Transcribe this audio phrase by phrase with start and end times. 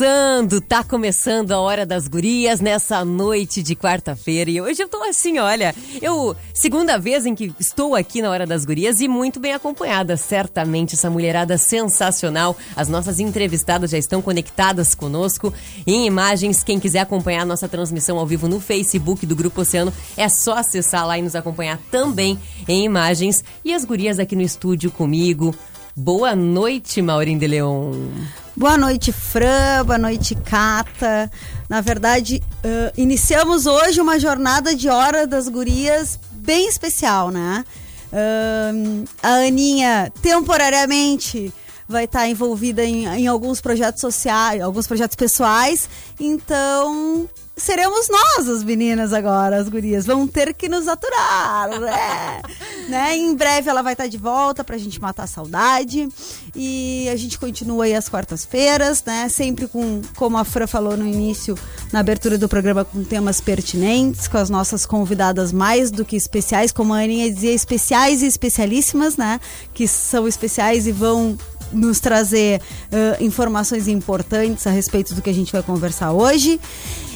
[0.00, 4.50] Começando, tá começando a Hora das Gurias nessa noite de quarta-feira.
[4.50, 8.46] E hoje eu tô assim, olha, eu, segunda vez em que estou aqui na Hora
[8.46, 12.56] das Gurias e muito bem acompanhada, certamente, essa mulherada sensacional.
[12.74, 15.52] As nossas entrevistadas já estão conectadas conosco
[15.86, 16.64] em imagens.
[16.64, 20.54] Quem quiser acompanhar a nossa transmissão ao vivo no Facebook do Grupo Oceano, é só
[20.54, 23.44] acessar lá e nos acompanhar também em imagens.
[23.62, 25.54] E as gurias aqui no estúdio comigo.
[25.94, 27.92] Boa noite, Maureen de Leon.
[28.60, 29.86] Boa noite, Fran.
[29.86, 31.32] Boa noite, Cata.
[31.66, 37.64] Na verdade, uh, iniciamos hoje uma jornada de Hora das Gurias bem especial, né?
[38.12, 41.50] Uh, a Aninha, temporariamente,
[41.88, 45.88] vai estar envolvida em, em alguns projetos sociais, alguns projetos pessoais.
[46.20, 47.26] Então,
[47.60, 50.06] seremos nós as meninas agora, as gurias.
[50.06, 52.42] Vão ter que nos aturar, né?
[52.88, 53.16] né?
[53.16, 56.08] Em breve ela vai estar de volta pra gente matar a saudade.
[56.54, 59.28] E a gente continua aí às quartas-feiras, né?
[59.28, 61.56] Sempre com, como a Fran falou no início,
[61.92, 66.72] na abertura do programa, com temas pertinentes, com as nossas convidadas mais do que especiais,
[66.72, 69.40] como a Aninha dizia, especiais e especialíssimas, né?
[69.74, 71.38] Que são especiais e vão
[71.72, 76.60] nos trazer uh, informações importantes a respeito do que a gente vai conversar hoje.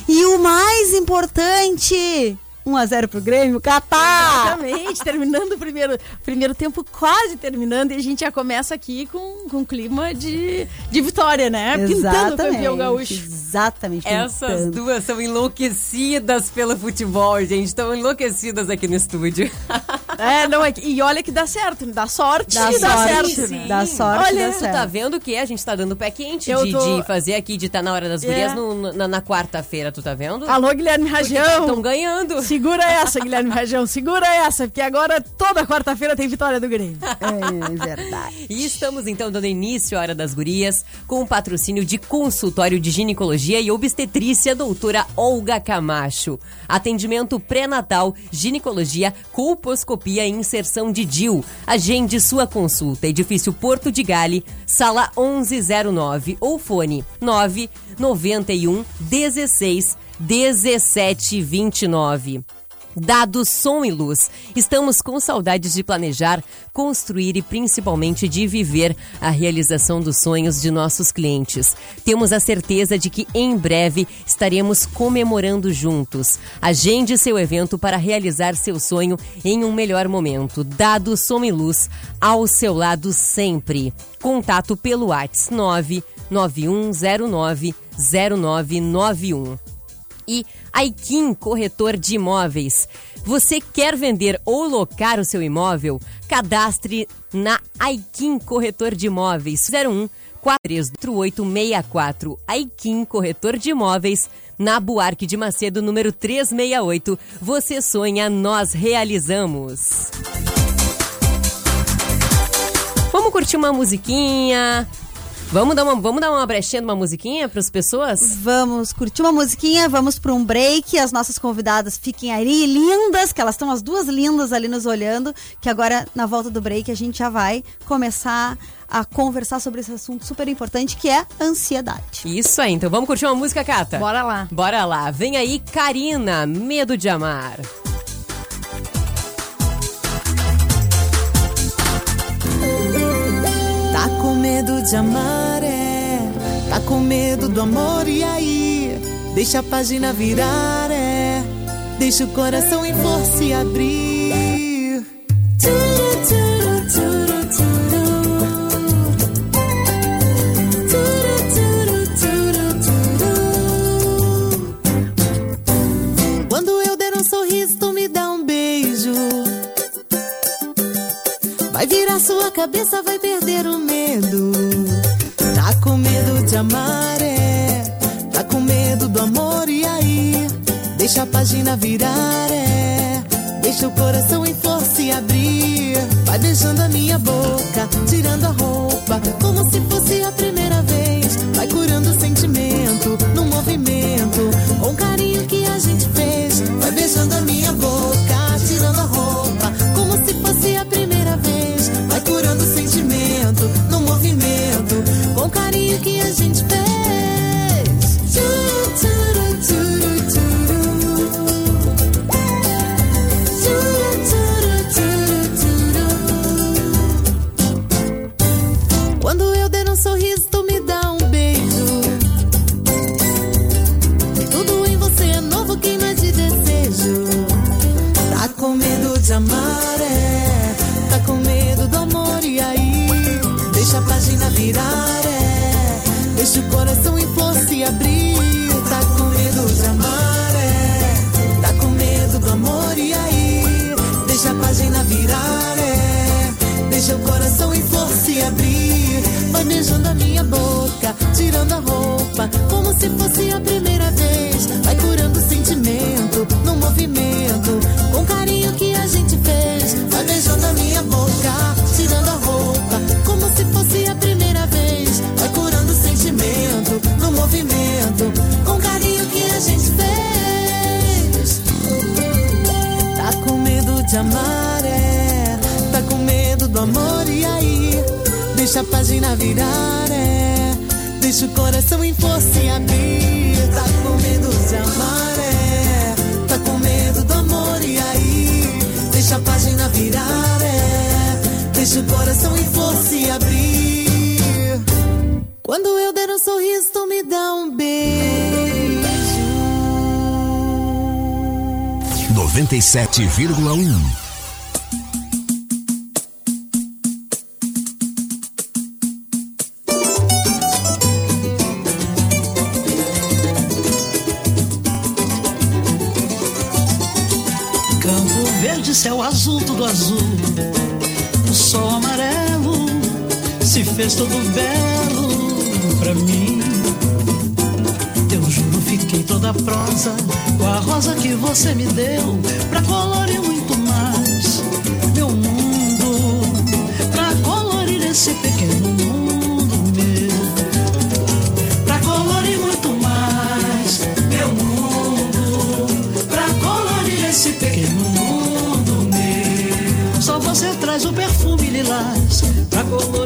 [0.08, 4.58] E o mais importante, 1 a 0 pro Grêmio, Catar!
[4.58, 9.48] Exatamente, terminando o primeiro, primeiro tempo, quase terminando, e a gente já começa aqui com,
[9.50, 11.74] com clima de, de vitória, né?
[11.78, 13.14] Exatamente, Pintando o campeão gaúcho.
[13.14, 14.08] Exatamente.
[14.08, 14.70] Essas pintando.
[14.72, 17.64] duas são enlouquecidas pelo futebol, gente.
[17.66, 19.50] Estão enlouquecidas aqui no estúdio.
[20.16, 23.50] É, não, é, que- e olha que dá certo, dá sorte, Dá dá sorte, certo.
[23.50, 23.64] né?
[23.66, 24.72] dá sorte, Olha, dá Tu certo.
[24.72, 27.66] tá vendo que a gente tá dando pé quente de, tô- de fazer aqui, de
[27.66, 28.26] estar na hora das É.
[28.28, 30.48] gurias no- na, na quarta-feira, tu tá vendo?
[30.48, 31.42] Alô, Guilherme Rajão.
[31.62, 32.40] Estão ganhando.
[32.54, 36.98] Segura essa, Guilherme Rajão, segura essa, porque agora toda quarta-feira tem vitória do Grêmio.
[37.02, 38.46] É verdade.
[38.48, 42.92] E estamos então dando início à Hora das Gurias com o patrocínio de consultório de
[42.92, 46.38] ginecologia e obstetrícia doutora Olga Camacho.
[46.68, 51.44] Atendimento pré-natal, ginecologia, colposcopia e inserção de DIL.
[51.66, 53.08] Agende sua consulta.
[53.08, 62.44] Edifício Porto de Gale, sala 1109 ou fone 991 16 1729.
[62.96, 64.30] Dado som e luz.
[64.54, 66.40] Estamos com saudades de planejar,
[66.72, 71.76] construir e principalmente de viver a realização dos sonhos de nossos clientes.
[72.04, 76.38] Temos a certeza de que em breve estaremos comemorando juntos.
[76.62, 80.62] Agende seu evento para realizar seu sonho em um melhor momento.
[80.62, 83.92] Dado som e luz ao seu lado sempre.
[84.22, 89.73] Contato pelo WhatsApp 99109 0991
[90.26, 92.88] e Aikin Corretor de Imóveis.
[93.24, 96.00] Você quer vender ou locar o seu imóvel?
[96.28, 100.08] Cadastre na Aikin Corretor de Imóveis 01
[100.40, 102.38] 433864.
[102.46, 107.18] Aikin Corretor de Imóveis na Buarque de Macedo número 368.
[107.40, 110.10] Você sonha, nós realizamos.
[113.10, 114.86] Vamos curtir uma musiquinha?
[115.54, 118.38] Vamos dar uma, vamos dar uma brechinha de uma musiquinha para as pessoas?
[118.38, 120.98] Vamos curtir uma musiquinha, vamos para um break.
[120.98, 125.32] As nossas convidadas fiquem aí lindas, que elas estão as duas lindas ali nos olhando.
[125.60, 128.58] Que agora, na volta do break, a gente já vai começar
[128.88, 132.22] a conversar sobre esse assunto super importante que é ansiedade.
[132.24, 133.96] Isso aí, então vamos curtir uma música, Cata?
[133.98, 134.48] Bora lá.
[134.50, 137.60] Bora lá, vem aí Karina, Medo de Amar.
[144.24, 146.18] Tá com medo de amar, é.
[146.70, 148.98] Tá com medo do amor, e aí?
[149.34, 151.42] Deixa a página virar, é.
[151.98, 155.04] Deixa o coração em força e abrir.
[166.48, 169.12] Quando eu der um sorriso, tu me dá um beijo.
[171.72, 174.52] Vai virar sua cabeça, vai perder o meu medo,
[175.54, 177.82] tá com medo de amar, é.
[178.32, 180.46] Tá com medo do amor, e aí?
[180.96, 183.22] Deixa a página virar, é.
[183.60, 185.96] Deixa o coração em força e abrir.
[186.24, 191.36] Vai beijando a minha boca, tirando a roupa, como se fosse a primeira vez.
[191.56, 194.50] Vai curando o sentimento no movimento,
[194.80, 196.60] com o carinho que a gente fez.
[196.78, 198.13] Vai beijando a minha boca.
[279.36, 280.74] virar é.
[281.20, 283.56] Deixa o coração em força e abrir.
[283.74, 286.14] Tá com medo de amar é.
[286.48, 288.80] Tá com medo do amor e aí.
[289.10, 291.70] Deixa a página virar é.
[291.72, 294.80] Deixa o coração em força e abrir.
[295.62, 297.94] Quando eu der um sorriso, tu me dá um beijo.
[302.34, 304.23] 97,1
[331.54, 334.60] você me deu pra colorir muito mais
[335.14, 336.40] meu mundo,
[337.12, 340.32] pra colorir esse pequeno mundo meu,
[341.84, 350.20] pra colorir muito mais meu mundo, pra colorir esse pequeno mundo meu.
[350.20, 353.23] Só você traz o perfume lilás pra colorir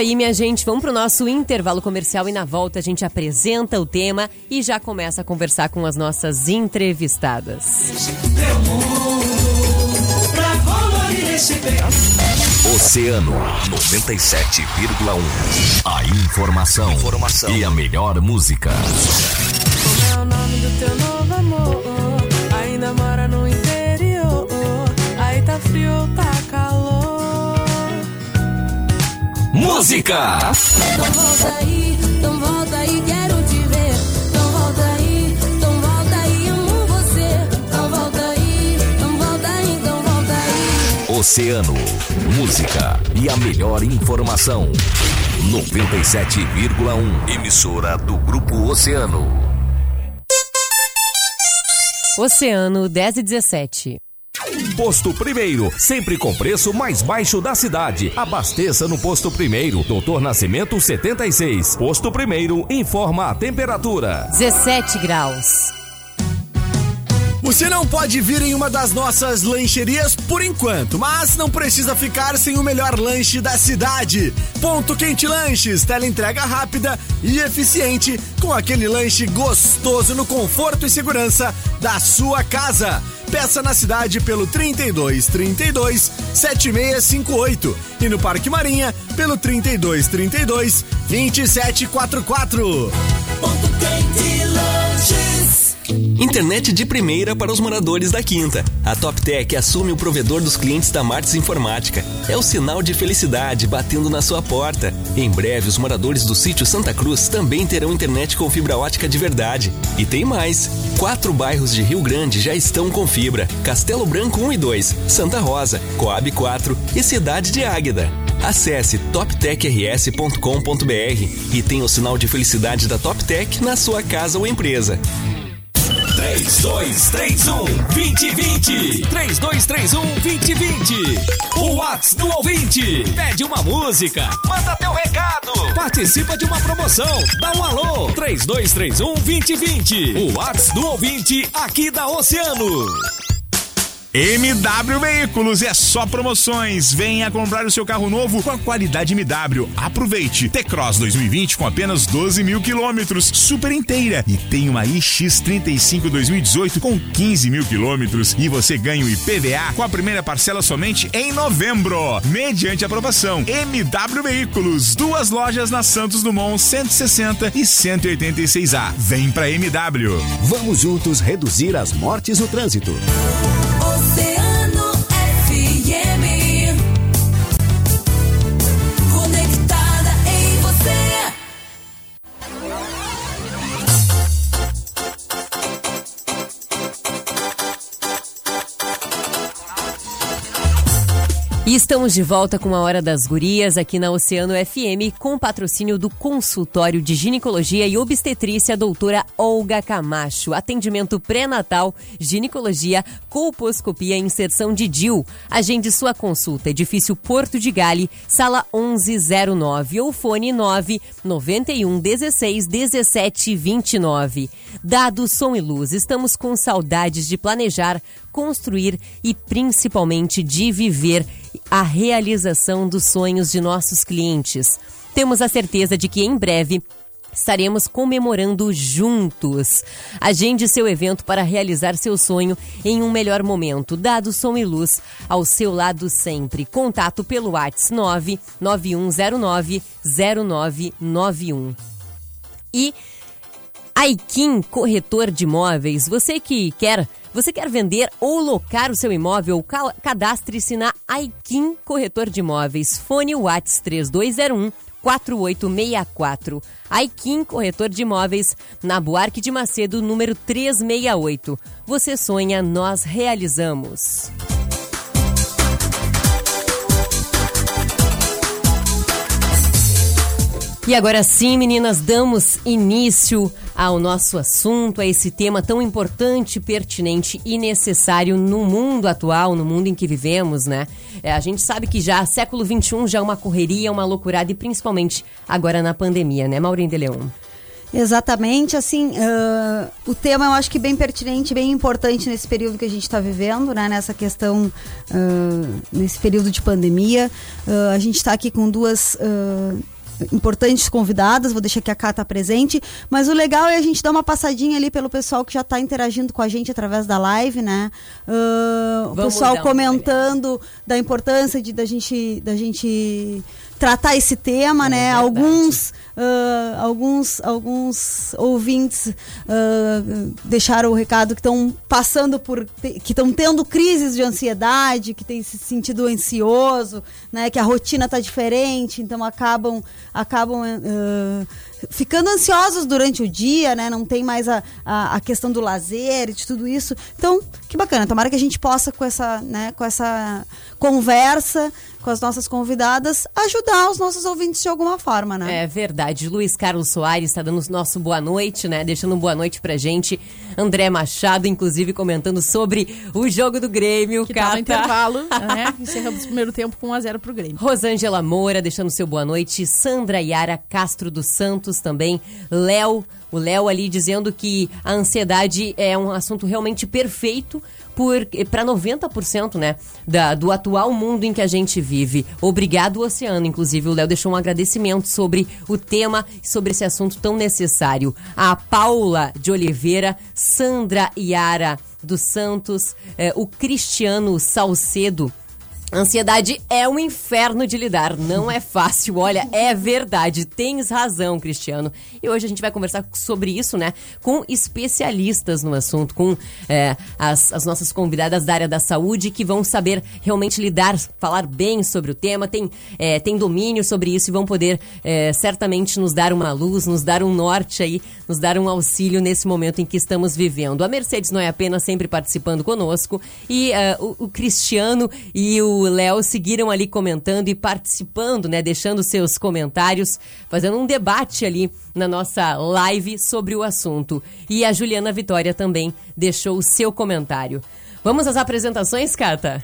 [0.00, 0.64] aí, minha gente.
[0.64, 4.80] Vamos pro nosso intervalo comercial e na volta a gente apresenta o tema e já
[4.80, 7.90] começa a conversar com as nossas entrevistadas.
[12.74, 13.32] Oceano
[13.68, 15.20] 97,1.
[15.84, 18.70] A informação, informação e a melhor música.
[29.80, 30.38] Música!
[30.92, 33.94] Então volta aí, então volta aí, quero te ver.
[34.28, 37.48] Então volta aí, então volta aí, amo você.
[37.66, 41.18] Então volta aí, então volta aí, então volta aí.
[41.18, 41.74] Oceano,
[42.36, 44.70] música e a melhor informação.
[45.50, 47.34] 97,1.
[47.34, 49.26] Emissora do Grupo Oceano.
[52.18, 54.09] Oceano 10 e 17.
[54.76, 58.12] Posto Primeiro, sempre com preço mais baixo da cidade.
[58.16, 61.76] Abasteça no Posto Primeiro, Doutor Nascimento 76.
[61.76, 64.28] Posto Primeiro informa a temperatura.
[64.30, 65.79] 17 graus.
[67.42, 72.36] Você não pode vir em uma das nossas lancherias por enquanto, mas não precisa ficar
[72.36, 74.32] sem o melhor lanche da cidade.
[74.60, 80.90] Ponto Quente Lanches, tela entrega rápida e eficiente, com aquele lanche gostoso no conforto e
[80.90, 83.02] segurança da sua casa.
[83.30, 93.29] Peça na cidade pelo 32 32 7658 e no Parque Marinha pelo 32 32 2744.
[96.20, 98.62] Internet de primeira para os moradores da Quinta.
[98.84, 102.04] A TopTech assume o provedor dos clientes da Martins Informática.
[102.28, 104.92] É o sinal de felicidade batendo na sua porta.
[105.16, 109.16] Em breve, os moradores do sítio Santa Cruz também terão internet com fibra ótica de
[109.16, 109.72] verdade.
[109.96, 114.52] E tem mais: quatro bairros de Rio Grande já estão com fibra: Castelo Branco 1
[114.52, 118.10] e 2, Santa Rosa, Coab 4 e Cidade de Águeda.
[118.42, 124.98] Acesse toptechrs.com.br e tenha o sinal de felicidade da TopTech na sua casa ou empresa.
[126.20, 129.08] 3231 2020.
[129.08, 130.94] 3231 2020.
[131.56, 133.04] O Whats do ouvinte.
[133.16, 134.28] Pede uma música.
[134.44, 135.52] Manda teu recado.
[135.74, 137.06] Participa de uma promoção.
[137.40, 138.12] Dá um alô.
[138.12, 140.12] 3231 2020.
[140.18, 142.86] O Whats do ouvinte aqui da Oceano.
[144.12, 146.92] MW Veículos é só promoções.
[146.92, 149.68] Venha comprar o seu carro novo com a qualidade MW.
[149.76, 150.48] Aproveite.
[150.48, 154.24] T-Cross 2020 com apenas 12 mil quilômetros, super inteira.
[154.26, 158.34] E tem uma iX35 2018 com 15 mil quilômetros.
[158.36, 162.20] E você ganha o IPVA com a primeira parcela somente em novembro.
[162.24, 163.44] Mediante aprovação.
[163.46, 164.96] MW Veículos.
[164.96, 168.92] Duas lojas na Santos Dumont 160 e 186A.
[168.98, 170.18] Vem pra MW.
[170.42, 172.92] Vamos juntos reduzir as mortes no trânsito.
[191.70, 195.98] E estamos de volta com a Hora das Gurias aqui na Oceano FM com patrocínio
[195.98, 200.54] do consultório de ginecologia e obstetrícia doutora Olga Camacho.
[200.54, 205.26] Atendimento pré-natal, ginecologia, colposcopia e inserção de DIL.
[205.50, 206.70] Agende sua consulta.
[206.70, 214.48] Edifício Porto de Gale, sala 1109 ou fone 9 91 16 17 29.
[214.84, 221.26] Dado som e luz, estamos com saudades de planejar, construir e principalmente de viver
[221.70, 224.78] a realização dos sonhos de nossos clientes.
[225.14, 226.82] Temos a certeza de que em breve
[227.32, 229.84] estaremos comemorando juntos.
[230.20, 233.96] Agende seu evento para realizar seu sonho em um melhor momento.
[233.96, 236.64] Dado som e luz ao seu lado sempre.
[236.64, 237.90] Contato pelo WhatsApp
[238.60, 241.74] 99109 0991.
[242.72, 242.94] E
[244.00, 249.62] Aikin Corretor de Imóveis, você que quer, você quer vender ou locar o seu imóvel,
[249.62, 252.96] ca- cadastre-se na Aikin Corretor de Imóveis.
[252.96, 256.62] Fone Whats 3201 4864.
[256.88, 261.58] Aikin Corretor de Imóveis, na Buarque de Macedo, número 368.
[261.86, 264.30] Você sonha, nós realizamos.
[270.90, 277.40] E agora sim, meninas, damos início ao nosso assunto, a esse tema tão importante, pertinente
[277.44, 280.88] e necessário no mundo atual, no mundo em que vivemos, né?
[281.22, 284.54] É, a gente sabe que já século XXI já é uma correria, uma loucurada e
[284.56, 287.28] principalmente agora na pandemia, né, Maureen de Leon?
[287.94, 292.84] Exatamente, assim, ah, o tema eu acho que bem pertinente, bem importante nesse período que
[292.84, 293.88] a gente está vivendo, né?
[293.88, 294.72] Nessa questão,
[295.12, 297.30] ah, nesse período de pandemia.
[297.66, 299.16] Ah, a gente está aqui com duas
[300.32, 304.10] importantes convidadas, vou deixar que a Cá presente, mas o legal é a gente dar
[304.10, 307.62] uma passadinha ali pelo pessoal que já está interagindo com a gente através da live,
[307.62, 307.90] né?
[308.26, 313.42] Ah, o pessoal comentando da importância de da gente, da gente
[313.80, 315.14] tratar esse tema, né?
[315.14, 315.24] verdade.
[315.24, 319.14] Alguns ah, alguns, alguns ouvintes
[319.48, 320.02] ah,
[320.44, 322.66] deixaram o recado que estão passando por.
[322.66, 327.48] que estão tendo crises de ansiedade, que têm se sentido ansioso, né?
[327.48, 329.82] Que a rotina está diferente, então acabam,
[330.12, 331.46] acabam ah,
[331.88, 333.88] ficando ansiosos durante o dia, né?
[333.88, 336.94] Não tem mais a, a, a questão do lazer e de tudo isso.
[337.16, 338.06] Então, que bacana.
[338.06, 340.46] Tomara que a gente possa, com essa, né, com essa
[340.78, 345.64] conversa com as nossas convidadas, ajudar os nossos ouvintes de alguma forma, né?
[345.64, 346.28] É verdade.
[346.28, 348.84] Luiz Carlos Soares está dando o nosso boa noite, né?
[348.84, 350.18] Deixando um boa noite pra gente.
[350.56, 354.26] André Machado, inclusive, comentando sobre o jogo do Grêmio.
[354.26, 354.60] Que tá no Cata.
[354.60, 355.74] intervalo, né?
[355.78, 357.56] Encerramos o primeiro tempo com 1x0 pro Grêmio.
[357.56, 359.66] Rosângela Moura, deixando seu boa noite.
[359.66, 362.20] Sandra Yara Castro dos Santos também.
[362.50, 367.62] Léo, o Léo ali dizendo que a ansiedade é um assunto realmente perfeito
[368.50, 372.26] para 90% né, da, do atual mundo em que a gente vive.
[372.40, 373.46] Obrigado, Oceano.
[373.46, 378.14] Inclusive, o Léo deixou um agradecimento sobre o tema sobre esse assunto tão necessário.
[378.36, 385.32] A Paula de Oliveira, Sandra Yara dos Santos, eh, o Cristiano Salcedo.
[385.92, 389.18] Ansiedade é um inferno de lidar, não é fácil.
[389.18, 391.92] Olha, é verdade, tens razão, Cristiano.
[392.22, 393.92] E hoje a gente vai conversar sobre isso, né?
[394.22, 396.36] Com especialistas no assunto, com
[396.68, 401.44] é, as, as nossas convidadas da área da saúde que vão saber realmente lidar, falar
[401.44, 405.98] bem sobre o tema, tem, é, tem domínio sobre isso e vão poder é, certamente
[405.98, 409.80] nos dar uma luz, nos dar um norte aí, nos dar um auxílio nesse momento
[409.80, 410.84] em que estamos vivendo.
[410.84, 415.79] A Mercedes não é apenas sempre participando conosco e é, o, o Cristiano e o
[415.88, 418.62] Léo seguiram ali comentando e participando, né?
[418.62, 424.22] Deixando seus comentários, fazendo um debate ali na nossa live sobre o assunto.
[424.48, 427.62] E a Juliana Vitória também deixou o seu comentário.
[428.02, 429.62] Vamos às apresentações, Cata?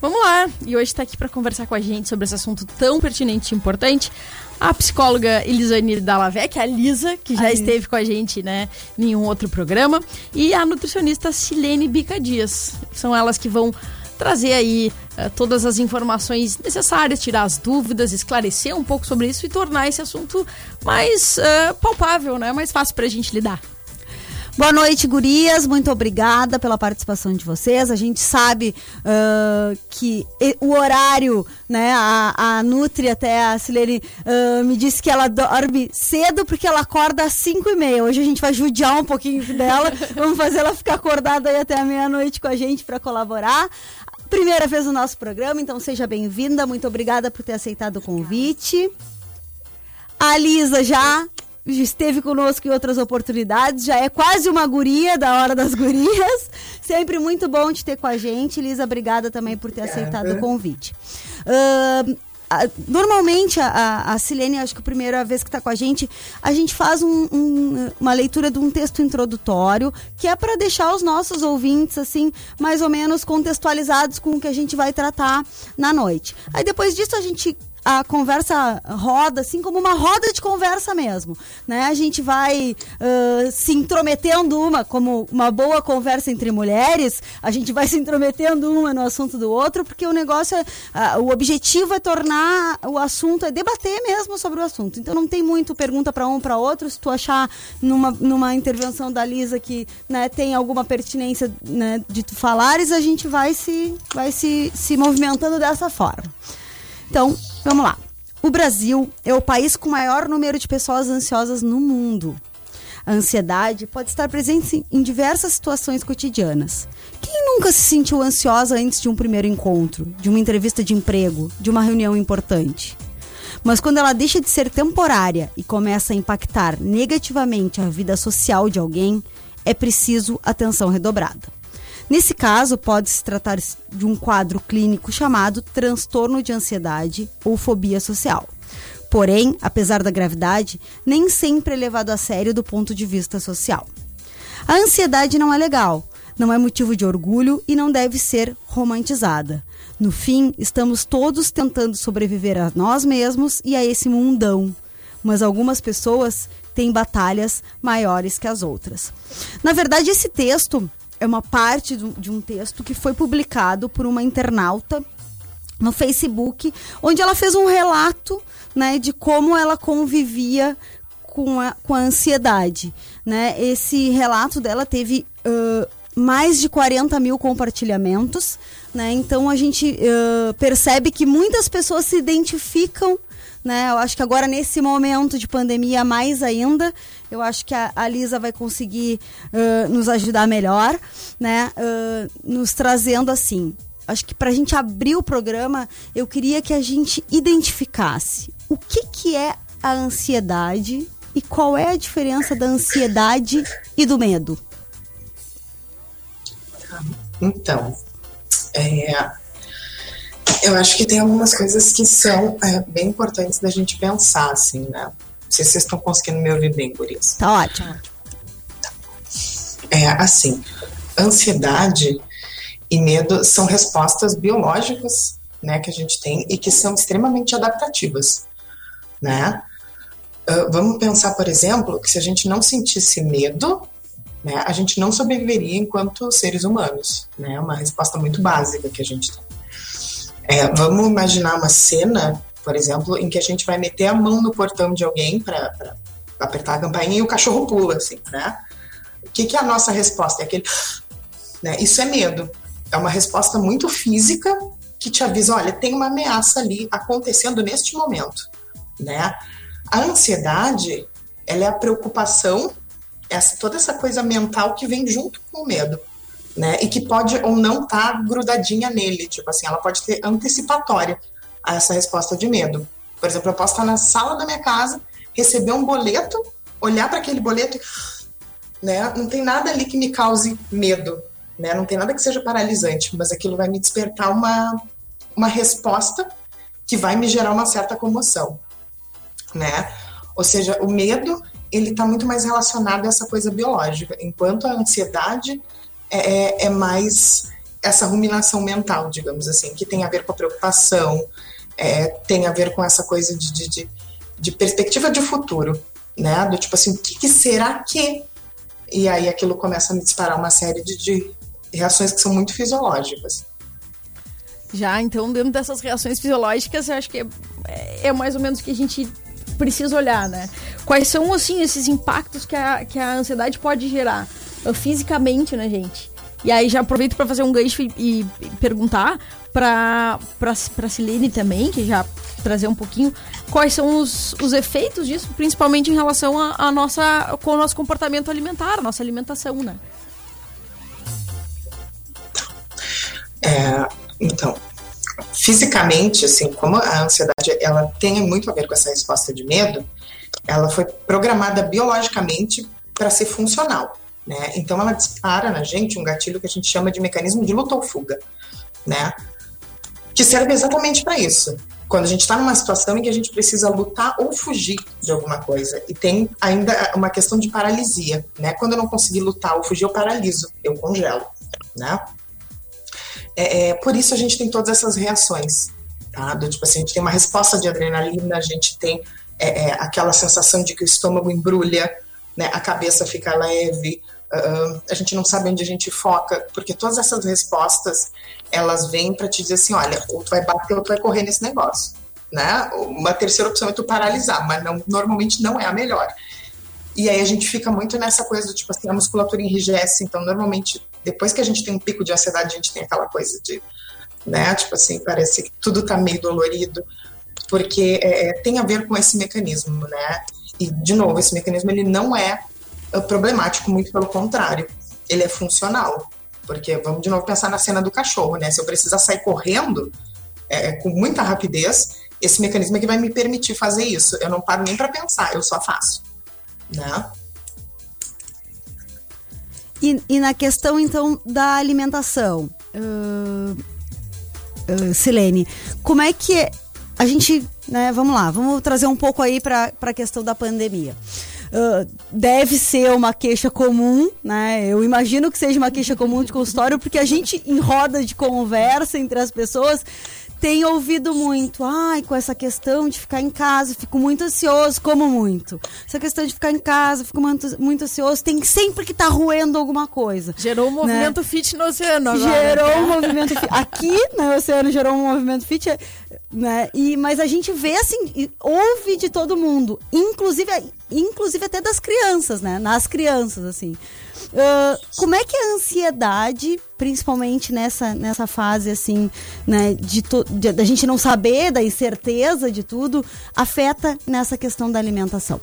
[0.00, 0.48] Vamos lá!
[0.66, 3.56] E hoje está aqui para conversar com a gente sobre esse assunto tão pertinente e
[3.56, 4.10] importante.
[4.58, 7.62] A psicóloga Elisane Dallavec, a Lisa, que já A Lisa.
[7.62, 10.00] esteve com a gente, né, em um outro programa,
[10.34, 12.74] e a nutricionista Silene Bica Dias.
[12.92, 13.72] São elas que vão
[14.22, 19.44] trazer aí eh, todas as informações necessárias, tirar as dúvidas, esclarecer um pouco sobre isso
[19.44, 20.46] e tornar esse assunto
[20.84, 23.60] mais eh, palpável, né, mais fácil para a gente lidar.
[24.54, 25.66] Boa noite, gurias.
[25.66, 27.90] Muito obrigada pela participação de vocês.
[27.90, 30.26] A gente sabe ah, que
[30.60, 31.90] o horário, né?
[31.94, 36.80] A, a Nutri, até a Silene, ah, me disse que ela dorme cedo porque ela
[36.80, 38.04] acorda às 5 e meia.
[38.04, 39.90] Hoje a gente vai judiar um pouquinho dela.
[40.14, 43.70] Vamos fazer ela ficar acordada aí até a meia-noite com a gente para colaborar.
[44.32, 46.66] Primeira vez no nosso programa, então seja bem-vinda.
[46.66, 48.90] Muito obrigada por ter aceitado o convite.
[50.18, 51.28] A Lisa já
[51.66, 56.50] esteve conosco em outras oportunidades, já é quase uma guria da Hora das Gurias.
[56.80, 58.58] Sempre muito bom te ter com a gente.
[58.58, 60.94] Lisa, obrigada também por ter aceitado o convite.
[61.46, 62.16] Ahn,
[62.64, 66.08] a- normalmente, a, a, Silene, acho que a primeira vez que está com a gente,
[66.42, 70.94] a gente faz um- um- uma leitura de um texto introdutório, que é para deixar
[70.94, 75.44] os nossos ouvintes, assim, mais ou menos contextualizados com o que a gente vai tratar
[75.76, 76.34] na noite.
[76.52, 81.36] Aí depois disso, a gente a conversa roda, assim como uma roda de conversa mesmo,
[81.66, 81.86] né?
[81.86, 87.72] A gente vai ãh, se intrometendo uma, como uma boa conversa entre mulheres, a gente
[87.72, 90.64] vai se intrometendo uma no assunto do outro, porque o negócio é,
[90.94, 95.00] ah, o objetivo é tornar o assunto, é debater mesmo sobre o assunto.
[95.00, 99.10] Então não tem muito pergunta para um para outro, se tu achar numa, numa intervenção
[99.10, 103.94] da Lisa que né, tem alguma pertinência né, de tu falares, a gente vai se,
[104.14, 106.32] vai se, se movimentando dessa forma.
[107.10, 107.96] Então, vamos lá.
[108.42, 112.34] O Brasil é o país com maior número de pessoas ansiosas no mundo.
[113.04, 116.88] A ansiedade pode estar presente em diversas situações cotidianas.
[117.20, 121.50] Quem nunca se sentiu ansiosa antes de um primeiro encontro, de uma entrevista de emprego,
[121.60, 122.96] de uma reunião importante?
[123.64, 128.68] Mas quando ela deixa de ser temporária e começa a impactar negativamente a vida social
[128.68, 129.22] de alguém,
[129.64, 131.61] é preciso atenção redobrada.
[132.12, 138.46] Nesse caso, pode-se tratar de um quadro clínico chamado transtorno de ansiedade ou fobia social.
[139.10, 143.86] Porém, apesar da gravidade, nem sempre é levado a sério do ponto de vista social.
[144.68, 146.06] A ansiedade não é legal,
[146.38, 149.64] não é motivo de orgulho e não deve ser romantizada.
[149.98, 154.76] No fim, estamos todos tentando sobreviver a nós mesmos e a esse mundão.
[155.24, 159.10] Mas algumas pessoas têm batalhas maiores que as outras.
[159.64, 160.90] Na verdade, esse texto
[161.22, 165.04] é uma parte de um texto que foi publicado por uma internauta
[165.78, 168.42] no Facebook, onde ela fez um relato
[168.74, 170.76] né, de como ela convivia
[171.22, 172.92] com a, com a ansiedade.
[173.24, 173.54] Né?
[173.58, 178.58] Esse relato dela teve ãh, mais de 40 mil compartilhamentos.
[178.92, 179.12] Né?
[179.12, 183.16] Então a gente ãh, percebe que muitas pessoas se identificam.
[183.64, 183.90] Né?
[183.90, 186.92] Eu acho que agora, nesse momento de pandemia, mais ainda,
[187.30, 189.20] eu acho que a, a Lisa vai conseguir
[189.52, 190.98] ãh, nos ajudar melhor,
[191.38, 191.70] né?
[191.76, 193.74] ãh, nos trazendo assim
[194.06, 198.76] acho que para a gente abrir o programa, eu queria que a gente identificasse o
[198.76, 203.64] que, que é a ansiedade e qual é a diferença da ansiedade
[203.96, 204.58] e do medo.
[207.40, 207.96] Então,
[208.74, 209.32] é,
[210.62, 214.88] eu acho que tem algumas coisas que são é, bem importantes da gente pensar, assim,
[214.90, 215.04] né?
[215.04, 215.12] Não
[215.50, 217.34] sei se vocês estão conseguindo me ouvir bem, Gurias.
[217.34, 217.94] Tá ótimo.
[219.90, 220.62] É assim,
[221.18, 222.20] ansiedade
[222.90, 228.44] e medo são respostas biológicas, né, que a gente tem e que são extremamente adaptativas,
[229.20, 229.62] né?
[230.46, 233.82] Ah, vamos pensar, por exemplo, que se a gente não sentisse medo,
[234.42, 237.60] né, a gente não sobreviveria enquanto seres humanos, né?
[237.60, 239.51] Uma resposta muito básica que a gente tem.
[240.44, 244.42] É, vamos imaginar uma cena, por exemplo, em que a gente vai meter a mão
[244.42, 245.72] no portão de alguém para
[246.38, 248.58] apertar a campainha e o cachorro pula, assim, né?
[249.22, 250.42] O que, que é a nossa resposta?
[250.42, 250.64] É aquele.
[251.62, 251.76] Né?
[251.80, 252.50] Isso é medo.
[252.90, 254.52] É uma resposta muito física
[254.98, 258.50] que te avisa: olha, tem uma ameaça ali acontecendo neste momento.
[259.00, 259.34] Né?
[259.90, 261.06] A ansiedade,
[261.46, 262.70] ela é a preocupação,
[263.30, 265.98] essa, toda essa coisa mental que vem junto com o medo.
[266.56, 266.78] Né?
[266.82, 269.26] E que pode ou não estar tá grudadinha nele.
[269.26, 271.18] Tipo assim, ela pode ter antecipatória
[271.62, 272.86] a essa resposta de medo.
[273.18, 275.00] Por exemplo, eu posso estar na sala da minha casa,
[275.34, 276.42] receber um boleto,
[276.80, 277.78] olhar para aquele boleto
[278.82, 279.12] né?
[279.16, 281.22] Não tem nada ali que me cause medo,
[281.56, 281.72] né?
[281.72, 284.82] Não tem nada que seja paralisante, mas aquilo vai me despertar uma,
[285.36, 286.28] uma resposta
[286.86, 288.58] que vai me gerar uma certa comoção,
[289.54, 289.90] né?
[290.34, 294.72] Ou seja, o medo ele está muito mais relacionado a essa coisa biológica, enquanto a
[294.72, 295.62] ansiedade
[296.12, 297.50] é, é, é mais
[297.82, 301.26] essa ruminação mental, digamos assim, que tem a ver com a preocupação,
[301.76, 303.88] é, tem a ver com essa coisa de, de, de,
[304.38, 305.80] de perspectiva de futuro,
[306.16, 306.46] né?
[306.46, 308.22] Do tipo assim, o que, que será que
[308.92, 311.30] e aí aquilo começa a me disparar uma série de, de
[311.72, 313.46] reações que são muito fisiológicas.
[314.72, 318.64] Já, então, dentro dessas reações fisiológicas, eu acho que é, é mais ou menos o
[318.64, 319.08] que a gente
[319.56, 320.48] precisa olhar, né?
[320.84, 324.28] Quais são, assim, esses impactos que a, que a ansiedade pode gerar
[324.74, 326.10] fisicamente na gente?
[326.44, 328.26] E aí já aproveito para fazer um gancho e, e
[328.60, 329.18] perguntar
[329.52, 332.04] para para Silene também, que já
[332.42, 333.14] trazer um pouquinho
[333.50, 337.76] quais são os, os efeitos disso, principalmente em relação a, a nossa com o nosso
[337.76, 339.76] comportamento alimentar, a nossa alimentação, né?
[343.40, 343.86] É,
[344.20, 344.56] então,
[345.32, 349.84] fisicamente, assim, como a ansiedade ela tem muito a ver com essa resposta de medo,
[350.46, 353.96] ela foi programada biologicamente para ser funcional.
[354.26, 354.52] Né?
[354.56, 357.74] Então ela dispara na gente um gatilho que a gente chama de mecanismo de luta
[357.74, 358.18] ou fuga,
[358.86, 359.12] né?
[360.14, 361.56] Que serve exatamente para isso.
[361.88, 365.10] Quando a gente está numa situação em que a gente precisa lutar ou fugir de
[365.10, 368.52] alguma coisa e tem ainda uma questão de paralisia, né?
[368.54, 371.26] Quando eu não conseguir lutar ou fugir, eu paraliso, eu congelo,
[371.76, 371.98] né?
[373.36, 375.70] É, é, por isso a gente tem todas essas reações,
[376.12, 376.34] tá?
[376.34, 379.02] Do, tipo assim, a gente tem uma resposta de adrenalina, a gente tem
[379.38, 381.90] é, é, aquela sensação de que o estômago embrulha,
[382.36, 382.50] né?
[382.52, 386.96] A cabeça fica leve, Uh, a gente não sabe onde a gente foca, porque todas
[386.96, 388.12] essas respostas
[388.50, 391.22] elas vêm para te dizer assim, olha, ou tu vai bater ou tu vai correr
[391.22, 391.92] nesse negócio,
[392.32, 392.70] né?
[392.72, 396.08] Uma terceira opção é tu paralisar, mas não, normalmente não é a melhor.
[396.96, 400.24] E aí a gente fica muito nessa coisa do tipo assim, a musculatura enrijece, então
[400.24, 403.38] normalmente depois que a gente tem um pico de ansiedade, a gente tem aquela coisa
[403.42, 403.62] de,
[404.24, 406.82] né, tipo assim, parece que tudo tá meio dolorido,
[407.50, 410.24] porque é, tem a ver com esse mecanismo, né?
[410.62, 412.44] E de novo, esse mecanismo ele não é
[413.08, 414.68] problemático, muito pelo contrário.
[415.08, 416.10] Ele é funcional.
[416.46, 418.50] Porque vamos de novo pensar na cena do cachorro, né?
[418.50, 419.90] Se eu precisar sair correndo
[420.48, 424.16] é, com muita rapidez, esse mecanismo é que vai me permitir fazer isso.
[424.20, 426.02] Eu não paro nem para pensar, eu só faço.
[426.74, 427.10] Né?
[429.80, 433.56] E, e na questão, então, da alimentação, uh,
[434.72, 435.46] uh, Silene,
[435.82, 436.48] como é que
[437.02, 440.94] a gente, né, vamos lá, vamos trazer um pouco aí para a questão da pandemia.
[441.48, 444.68] Uh, deve ser uma queixa comum, né?
[444.68, 448.14] Eu imagino que seja uma queixa comum de consultório, porque a gente, em roda de
[448.14, 449.84] conversa entre as pessoas,
[450.42, 455.08] tem ouvido muito, ai, com essa questão de ficar em casa, fico muito ansioso, como
[455.08, 455.60] muito.
[455.86, 459.10] Essa questão de ficar em casa, fico muito, muito ansioso, tem sempre que estar tá
[459.12, 460.34] roendo alguma coisa.
[460.36, 461.24] Gerou um movimento né?
[461.24, 462.32] fit no oceano agora.
[462.32, 463.48] Gerou um movimento fit.
[463.52, 465.78] Aqui no oceano gerou um movimento fit,
[466.32, 466.68] né?
[466.74, 470.50] E, mas a gente vê assim, ouve de todo mundo, inclusive,
[470.90, 472.58] inclusive até das crianças, né?
[472.58, 473.76] Nas crianças, assim.
[474.32, 479.10] Uh, como é que a ansiedade, principalmente nessa, nessa fase assim,
[479.46, 480.02] né, de
[480.52, 483.04] da gente não saber, da incerteza de tudo,
[483.36, 485.38] afeta nessa questão da alimentação?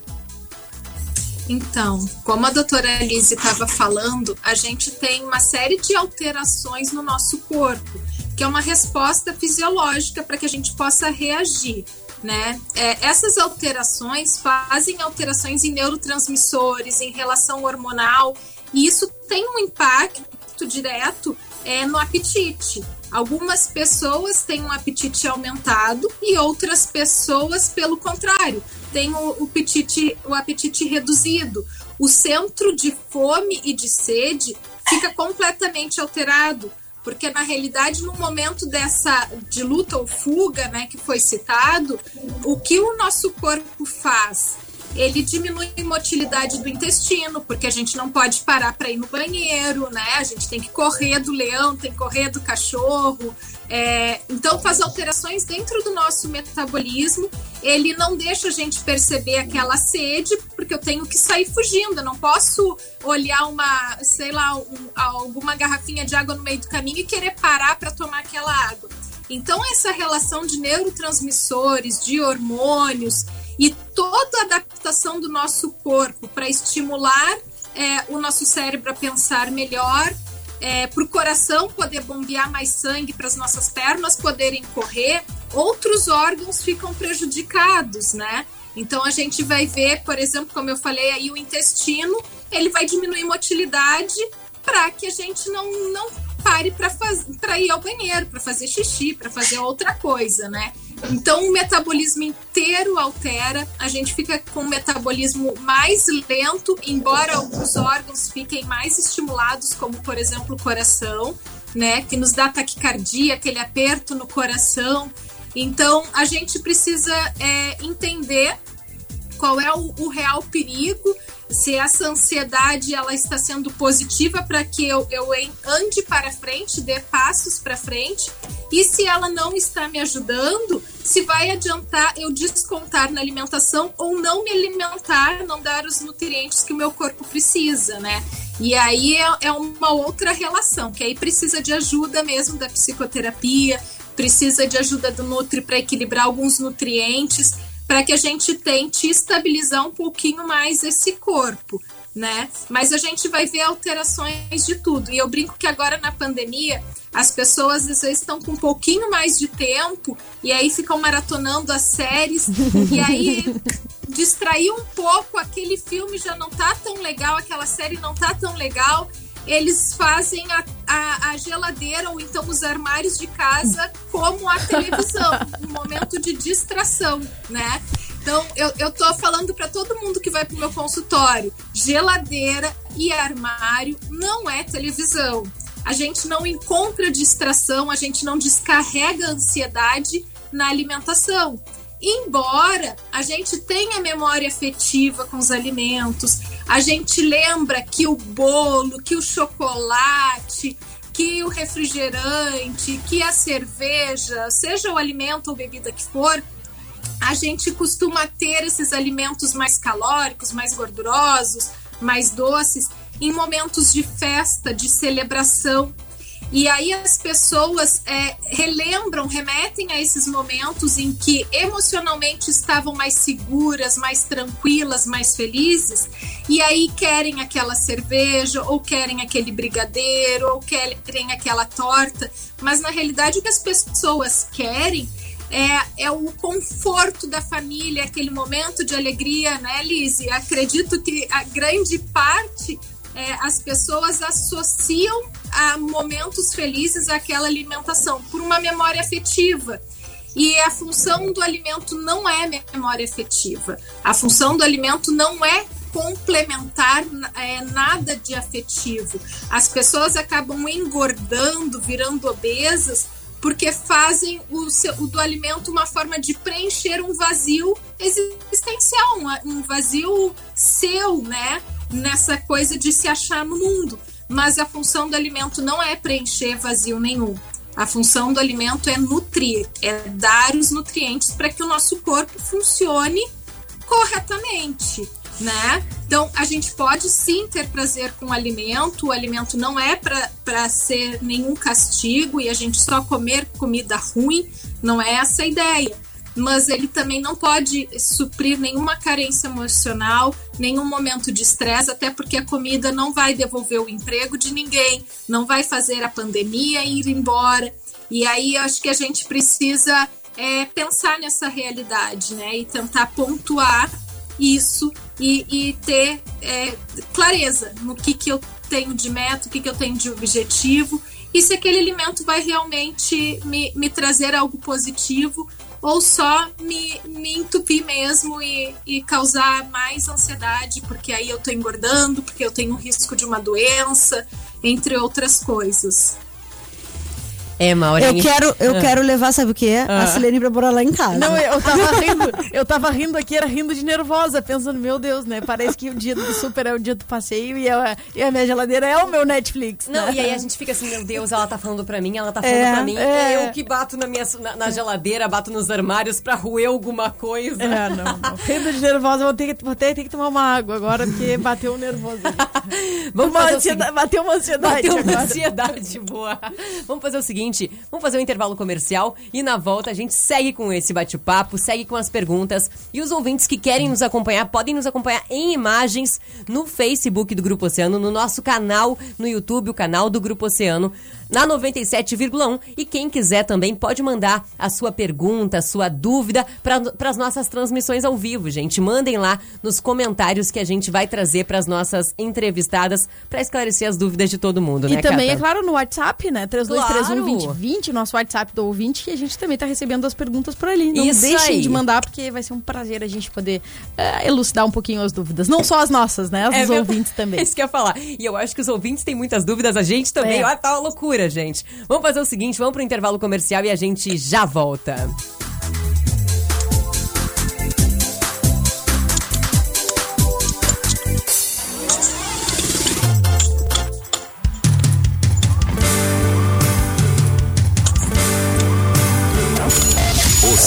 [1.47, 7.02] Então, como a doutora Elise estava falando, a gente tem uma série de alterações no
[7.02, 7.99] nosso corpo,
[8.38, 11.86] que é uma resposta fisiológica para que a gente possa reagir.
[12.21, 12.60] Né?
[12.75, 18.36] É, essas alterações fazem alterações em neurotransmissores, em relação hormonal,
[18.73, 22.84] e isso tem um impacto direto é, no apetite.
[23.12, 30.15] Algumas pessoas têm um apetite aumentado e outras pessoas, pelo contrário, têm o, o, apetite,
[30.25, 31.65] o apetite reduzido.
[31.97, 34.55] O centro de fome e de sede
[34.88, 36.71] fica completamente alterado,
[37.03, 41.99] porque na realidade, no momento dessa de luta ou fuga, né, que foi citado,
[42.43, 44.58] o que o nosso corpo faz?
[44.95, 49.08] Ele diminui a motilidade do intestino, porque a gente não pode parar para ir no
[49.08, 50.15] banheiro, né?
[50.15, 53.36] A gente tem que correr do leão, tem que correr do cachorro.
[53.69, 57.30] É, então faz alterações dentro do nosso metabolismo.
[57.62, 61.99] Ele não deixa a gente perceber aquela sede, porque eu tenho que sair fugindo.
[61.99, 66.67] Eu não posso olhar uma, sei lá, um, alguma garrafinha de água no meio do
[66.67, 68.89] caminho e querer parar para tomar aquela água.
[69.30, 73.25] Então, essa relação de neurotransmissores, de hormônios,
[73.59, 77.37] e toda a adaptação do nosso corpo para estimular
[77.75, 80.11] é, o nosso cérebro a pensar melhor,
[80.61, 86.07] é, para o coração poder bombear mais sangue, para as nossas pernas poderem correr, outros
[86.07, 88.45] órgãos ficam prejudicados, né?
[88.75, 92.17] Então a gente vai ver, por exemplo, como eu falei aí, o intestino,
[92.49, 94.15] ele vai diminuir motilidade
[94.63, 96.09] para que a gente não, não
[96.43, 100.71] pare para ir ao banheiro, para fazer xixi, para fazer outra coisa, né?
[101.12, 107.75] Então o metabolismo inteiro altera, a gente fica com um metabolismo mais lento, embora alguns
[107.75, 111.38] órgãos fiquem mais estimulados, como por exemplo o coração,
[111.73, 115.12] né, que nos dá taquicardia, aquele aperto no coração.
[115.56, 118.58] Então a gente precisa é, entender
[119.38, 121.15] qual é o, o real perigo
[121.49, 125.27] se essa ansiedade ela está sendo positiva para que eu, eu
[125.65, 128.31] ande para frente, dê passos para frente,
[128.71, 134.19] e se ela não está me ajudando, se vai adiantar eu descontar na alimentação ou
[134.19, 138.23] não me alimentar, não dar os nutrientes que o meu corpo precisa, né?
[138.59, 143.81] E aí é, é uma outra relação, que aí precisa de ajuda mesmo da psicoterapia,
[144.15, 147.53] precisa de ajuda do Nutri para equilibrar alguns nutrientes
[147.89, 151.82] para que a gente tente estabilizar um pouquinho mais esse corpo,
[152.13, 152.47] né?
[152.69, 155.12] Mas a gente vai ver alterações de tudo.
[155.12, 159.10] E eu brinco que agora na pandemia as pessoas às vezes estão com um pouquinho
[159.10, 162.47] mais de tempo e aí ficam maratonando as séries
[162.91, 163.56] e aí
[164.08, 168.56] distrair um pouco aquele filme já não tá tão legal, aquela série não tá tão
[168.56, 169.10] legal
[169.45, 175.32] eles fazem a, a, a, geladeira ou então os armários de casa como a televisão,
[175.67, 177.82] um momento de distração, né?
[178.21, 183.12] Então, eu, eu tô falando para todo mundo que vai pro meu consultório: geladeira e
[183.12, 185.43] armário não é televisão.
[185.86, 191.60] A gente não encontra distração, a gente não descarrega ansiedade na alimentação.
[192.01, 199.01] Embora a gente tenha memória afetiva com os alimentos, a gente lembra que o bolo,
[199.01, 200.77] que o chocolate,
[201.12, 206.41] que o refrigerante, que a cerveja, seja o alimento ou bebida que for,
[207.19, 212.88] a gente costuma ter esses alimentos mais calóricos, mais gordurosos, mais doces
[213.19, 215.93] em momentos de festa, de celebração
[216.51, 223.15] e aí as pessoas é, relembram, remetem a esses momentos em que emocionalmente estavam mais
[223.15, 226.09] seguras, mais tranquilas, mais felizes,
[226.47, 232.31] e aí querem aquela cerveja, ou querem aquele brigadeiro, ou querem aquela torta,
[232.62, 235.07] mas na realidade o que as pessoas querem
[235.51, 240.29] é, é o conforto da família, aquele momento de alegria, né, Lise?
[240.29, 242.79] Acredito que a grande parte
[243.15, 249.81] é, as pessoas associam a momentos felizes àquela alimentação por uma memória afetiva.
[250.35, 253.77] E a função do alimento não é memória afetiva.
[254.03, 257.03] A função do alimento não é complementar
[257.35, 259.19] é, nada de afetivo.
[259.49, 263.07] As pessoas acabam engordando, virando obesas,
[263.41, 269.61] porque fazem o, seu, o do alimento uma forma de preencher um vazio existencial, um
[269.63, 271.61] vazio seu, né?
[271.91, 273.99] Nessa coisa de se achar no mundo.
[274.28, 277.36] Mas a função do alimento não é preencher vazio nenhum.
[277.75, 282.39] A função do alimento é nutrir, é dar os nutrientes para que o nosso corpo
[282.39, 283.21] funcione
[283.86, 285.84] corretamente né?
[286.06, 290.69] Então, a gente pode sim ter prazer com o alimento, o alimento não é para
[290.69, 294.49] ser nenhum castigo e a gente só comer comida ruim,
[294.82, 295.95] não é essa a ideia.
[296.39, 302.38] Mas ele também não pode suprir nenhuma carência emocional, nenhum momento de estresse, até porque
[302.38, 307.08] a comida não vai devolver o emprego de ninguém, não vai fazer a pandemia ir
[307.08, 307.73] embora.
[308.10, 312.58] E aí acho que a gente precisa é, pensar nessa realidade, né?
[312.58, 313.89] E tentar pontuar
[314.39, 316.73] isso e, e ter é,
[317.13, 321.02] clareza no que, que eu tenho de meta, o que, que eu tenho de objetivo
[321.34, 325.47] e se aquele alimento vai realmente me, me trazer algo positivo
[325.81, 331.53] ou só me, me entupir mesmo e, e causar mais ansiedade, porque aí eu estou
[331.53, 334.27] engordando, porque eu tenho risco de uma doença,
[334.63, 336.17] entre outras coisas.
[337.59, 338.17] É, Maurinho.
[338.17, 338.79] Eu quero, eu Ah.
[338.81, 339.83] quero levar, sabe o quê?
[339.87, 340.07] A Ah.
[340.07, 341.17] Silene pra morar lá em casa.
[341.19, 345.25] Não, eu tava rindo, eu tava rindo aqui, era rindo de nervosa, pensando, meu Deus,
[345.25, 345.41] né?
[345.41, 348.31] Parece que o dia do super é o dia do passeio e a, e a
[348.31, 349.87] minha geladeira é o meu Netflix.
[349.87, 350.13] Não, né?
[350.13, 352.41] e aí a gente fica assim, meu Deus, ela tá falando pra mim, ela tá
[352.41, 352.97] falando É, pra mim.
[352.97, 353.33] é.
[353.33, 357.09] É eu que bato na, minha, na, na geladeira, bato nos armários pra roer alguma
[357.11, 357.61] coisa.
[357.61, 358.35] É, não, não.
[358.45, 361.35] Rindo de nervosa, vou ter, que, vou ter, ter que tomar uma água agora, porque
[361.37, 362.19] bateu o nervoso.
[363.13, 365.19] Vamos Uma fazer o ansiedade- seguinte- bateu uma ansiedade Bateu uma agora.
[365.21, 366.39] ansiedade, boa.
[366.87, 367.48] Vamos fazer o seguinte,
[367.91, 371.85] vamos fazer um intervalo comercial e na volta a gente segue com esse bate-papo, segue
[371.85, 372.69] com as perguntas.
[372.93, 377.41] E os ouvintes que querem nos acompanhar podem nos acompanhar em imagens no Facebook do
[377.41, 380.91] Grupo Oceano, no nosso canal no YouTube, o canal do Grupo Oceano,
[381.29, 387.09] na 97,1 e quem quiser também pode mandar a sua pergunta, a sua dúvida para
[387.09, 388.79] as nossas transmissões ao vivo, gente.
[388.81, 393.87] Mandem lá nos comentários que a gente vai trazer para as nossas entrevistadas para esclarecer
[393.89, 395.37] as dúvidas de todo mundo, E né, também, Cata?
[395.37, 396.47] é claro, no WhatsApp, né?
[396.47, 396.65] Claro.
[396.65, 400.91] 3231-2020, nosso WhatsApp do ouvinte, que a gente também tá recebendo as perguntas por ali.
[400.93, 401.61] Não Isso deixem aí.
[401.61, 403.61] de mandar, porque vai ser um prazer a gente poder
[403.97, 405.47] eh, elucidar um pouquinho as dúvidas.
[405.47, 406.47] Não só as nossas, né?
[406.47, 407.41] As É dos ver- ouvintes também.
[407.43, 407.95] Isso que eu ia falar.
[407.97, 410.39] E eu acho que os ouvintes têm muitas dúvidas, a gente também.
[410.41, 410.45] É.
[410.45, 411.65] Olha, tá uma loucura, gente.
[411.88, 415.10] Vamos fazer o seguinte, vamos pro intervalo comercial e a gente já volta.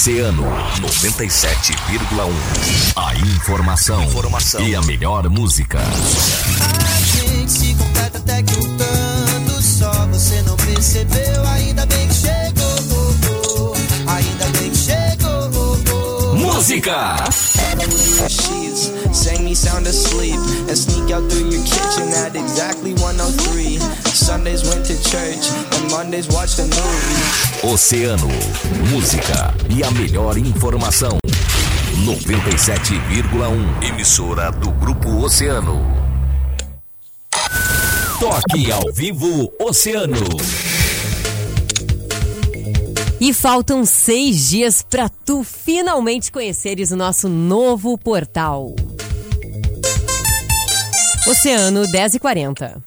[0.02, 0.42] Oceano
[0.80, 2.32] 97,1.
[2.96, 4.04] A informação,
[4.66, 5.78] e a melhor música.
[5.78, 8.51] A gente se completa até que
[10.82, 11.46] percebeu.
[11.46, 13.74] Ainda bem que chegou,
[14.08, 16.34] ainda bem que chegou.
[16.34, 17.16] Música!
[18.28, 23.78] Sheets, sang me sound asleep and sneak out through your kitchen at exactly 103.
[24.12, 27.72] Sundays went to church and Mondays watched a movie.
[27.72, 28.28] Oceano,
[28.90, 31.16] música e a melhor informação.
[32.04, 33.84] 97,1.
[33.88, 36.02] Emissora do Grupo Oceano.
[38.18, 40.71] Toque ao vivo Oceano.
[43.24, 48.74] E faltam seis dias pra tu finalmente conheceres o nosso novo portal.
[51.24, 52.82] Oceano 10 e 40.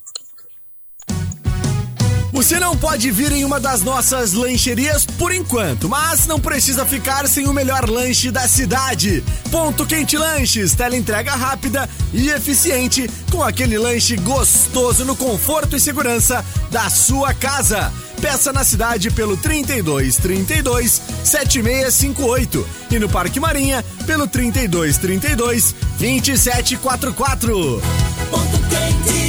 [2.33, 7.29] Você não pode vir em uma das nossas lancherias por enquanto, mas não precisa ficar
[7.29, 9.23] sem o melhor lanche da cidade.
[9.49, 15.79] Ponto Quente Lanches, tela entrega rápida e eficiente, com aquele lanche gostoso no conforto e
[15.79, 17.89] segurança da sua casa.
[18.21, 27.81] Peça na cidade pelo 32 32 7658 e no Parque Marinha pelo 32 32 2744.
[28.29, 29.24] Ponto.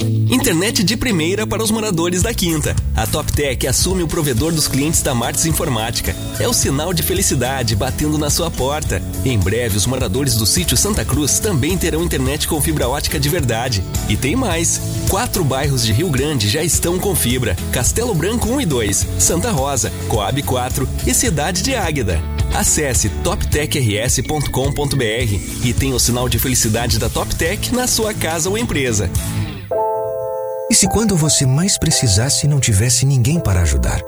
[0.00, 2.74] Internet de primeira para os moradores da Quinta.
[2.94, 6.14] A TopTech assume o provedor dos clientes da Martins Informática.
[6.38, 9.02] É o sinal de felicidade batendo na sua porta.
[9.24, 13.28] Em breve, os moradores do sítio Santa Cruz também terão internet com fibra ótica de
[13.28, 13.82] verdade.
[14.08, 18.60] E tem mais: quatro bairros de Rio Grande já estão com fibra: Castelo Branco 1
[18.60, 22.20] e 2, Santa Rosa, Coab 4 e Cidade de Águeda.
[22.54, 29.10] Acesse toptechrs.com.br e tenha o sinal de felicidade da TopTech na sua casa ou empresa.
[30.68, 34.00] E se quando você mais precisasse não tivesse ninguém para ajudar?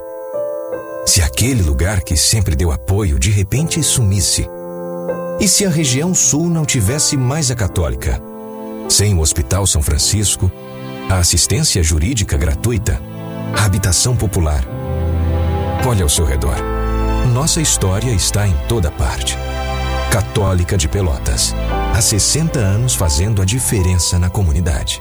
[1.06, 4.48] Se aquele lugar que sempre deu apoio de repente sumisse?
[5.38, 8.20] E se a região sul não tivesse mais a católica?
[8.88, 10.50] Sem o Hospital São Francisco,
[11.08, 13.00] a assistência jurídica gratuita,
[13.56, 14.64] a habitação popular.
[15.86, 16.56] Olhe ao seu redor.
[17.32, 19.38] Nossa história está em toda parte.
[20.10, 21.54] Católica de Pelotas.
[21.94, 25.00] Há 60 anos fazendo a diferença na comunidade.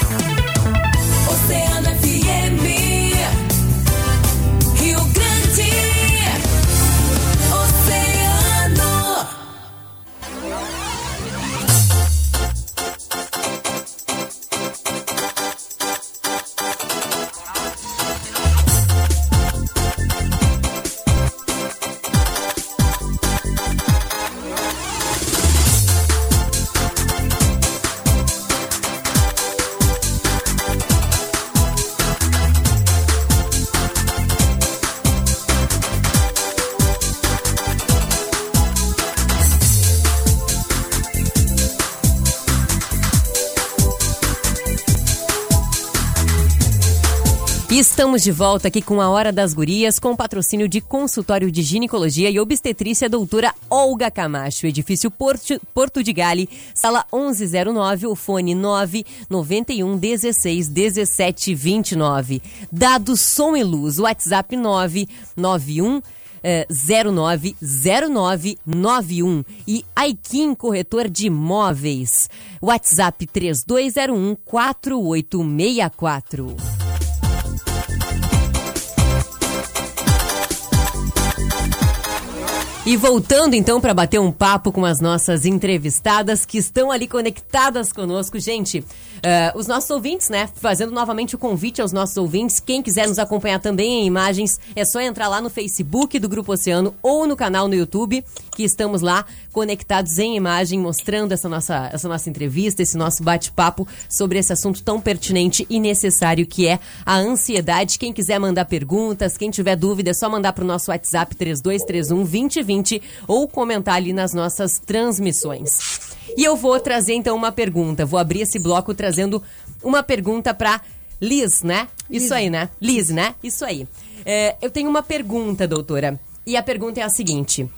[48.01, 52.31] Estamos de volta aqui com a Hora das Gurias, com patrocínio de consultório de ginecologia
[52.31, 59.97] e obstetrícia doutora Olga Camacho, edifício Porto, Porto de Gale, sala 1109, o fone 991
[59.97, 62.41] 16 17 29.
[62.71, 66.01] Dados som e luz, WhatsApp 991
[66.43, 72.27] eh, 090991 e Aikin Corretor de Imóveis.
[72.59, 76.90] WhatsApp 3201 4864.
[82.83, 87.93] E voltando então para bater um papo com as nossas entrevistadas que estão ali conectadas
[87.93, 88.83] conosco, gente.
[89.23, 90.49] eh, os nossos ouvintes, né?
[90.55, 92.59] Fazendo novamente o convite aos nossos ouvintes.
[92.59, 96.53] Quem quiser nos acompanhar também em imagens, é só entrar lá no Facebook do Grupo
[96.53, 98.25] Oceano ou no canal no YouTube,
[98.55, 99.23] que estamos lá
[99.53, 104.81] conectados em imagem, mostrando essa nossa, essa nossa entrevista, esse nosso bate-papo sobre esse assunto
[104.81, 107.99] tão pertinente e necessário que é a ansiedade.
[107.99, 112.23] Quem quiser mandar perguntas, quem tiver dúvida, é só mandar para o nosso WhatsApp 3231
[112.23, 112.70] 2020
[113.27, 116.15] ou comentar ali nas nossas transmissões.
[116.37, 118.05] E eu vou trazer então uma pergunta.
[118.05, 119.41] Vou abrir esse bloco trazendo
[119.83, 120.81] uma pergunta para
[121.21, 121.87] Liz, né?
[122.09, 122.69] Isso aí, né?
[122.81, 123.35] Liz, né?
[123.43, 123.87] Isso aí.
[124.25, 126.19] É, eu tenho uma pergunta, doutora.
[126.45, 127.69] E a pergunta é a seguinte.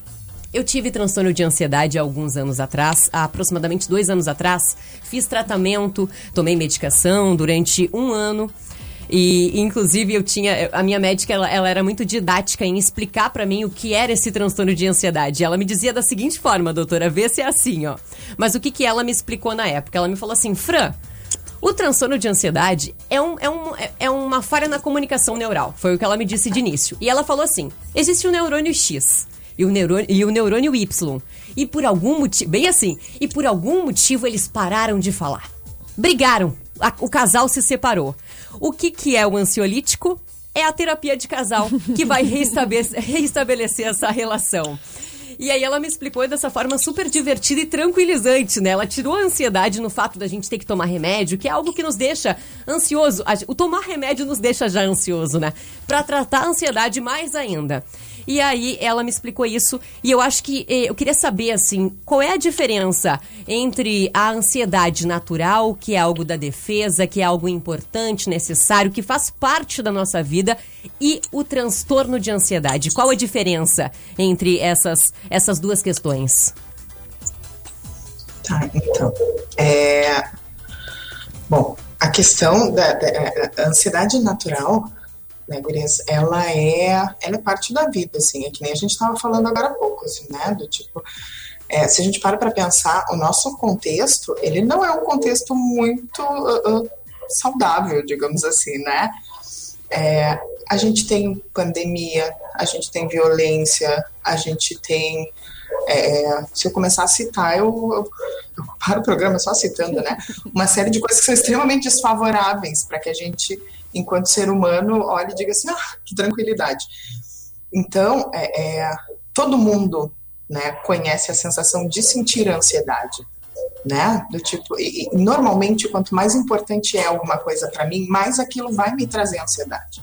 [0.53, 4.77] Eu tive transtorno de ansiedade há alguns anos atrás, há aproximadamente dois anos atrás.
[5.03, 8.49] Fiz tratamento, tomei medicação durante um ano.
[9.09, 10.69] E, inclusive, eu tinha.
[10.71, 14.11] A minha médica, ela, ela era muito didática em explicar pra mim o que era
[14.11, 15.43] esse transtorno de ansiedade.
[15.43, 17.95] Ela me dizia da seguinte forma, doutora, vê se é assim, ó.
[18.37, 19.97] Mas o que, que ela me explicou na época?
[19.97, 20.93] Ela me falou assim, Fran.
[21.61, 25.73] O transtorno de ansiedade é, um, é, um, é- é uma falha na comunicação neural.
[25.77, 26.97] Foi o que ela me disse de início.
[26.99, 29.27] E ela falou assim: existe o neurônio X
[29.57, 31.21] e o neurônio, e o neurônio Y.
[31.55, 32.49] E por algum motivo.
[32.51, 32.97] Bem assim.
[33.21, 35.49] E por algum motivo eles pararam de falar.
[35.95, 36.53] Brigaram.
[36.81, 38.13] A- o casal se separou.
[38.59, 40.19] O que, que é o ansiolítico?
[40.55, 44.77] É a terapia de casal que vai reestabelecer, essa relação.
[45.39, 48.69] E aí ela me explicou dessa forma super divertida e tranquilizante, né?
[48.69, 51.73] Ela tirou a ansiedade no fato da gente ter que tomar remédio, que é algo
[51.73, 52.37] que nos deixa
[52.67, 53.23] ansioso.
[53.47, 55.53] O tomar remédio nos deixa já ansioso, né?
[55.87, 57.83] Pra tratar a ansiedade mais ainda.
[58.25, 61.89] E aí ela me explicou isso e eu acho que eh, eu queria saber assim,
[62.05, 67.23] qual é a diferença entre a ansiedade natural, que é algo da defesa, que é
[67.23, 70.57] algo importante, necessário, que faz parte da nossa vida,
[70.99, 72.91] e o transtorno de ansiedade.
[72.91, 76.53] Qual a diferença entre essas essas duas questões?
[78.43, 79.13] Tá, então.
[79.57, 80.23] É...
[81.49, 84.89] Bom, a questão da, da- a ansiedade natural,
[85.47, 85.61] né,
[86.07, 86.89] ela é,
[87.21, 89.73] ela é parte da vida, assim, é que nem a gente estava falando agora há
[89.73, 91.03] pouco, assim, né, do tipo,
[91.69, 95.55] é, se a gente para para pensar, o nosso contexto, ele não é um contexto
[95.55, 96.81] muito ah, ah,
[97.29, 99.09] saudável, digamos assim, né,
[99.93, 100.39] é,
[100.69, 105.31] a gente tem pandemia, a gente tem violência, a gente tem.
[105.87, 108.09] é, se eu começar a citar, eu, eu,
[108.57, 110.17] eu paro o programa só citando, né?
[110.53, 113.61] Uma série de coisas que são extremamente desfavoráveis para que a gente,
[113.93, 116.85] enquanto ser humano, olhe e diga assim: ah, que tranquilidade.
[117.73, 118.91] Então, é, é,
[119.33, 120.13] todo mundo
[120.49, 123.25] né, conhece a sensação de sentir ansiedade.
[123.85, 124.25] Né?
[124.31, 128.71] Do tipo, e, e normalmente, quanto mais importante é alguma coisa para mim, mais aquilo
[128.71, 130.01] vai me trazer ansiedade.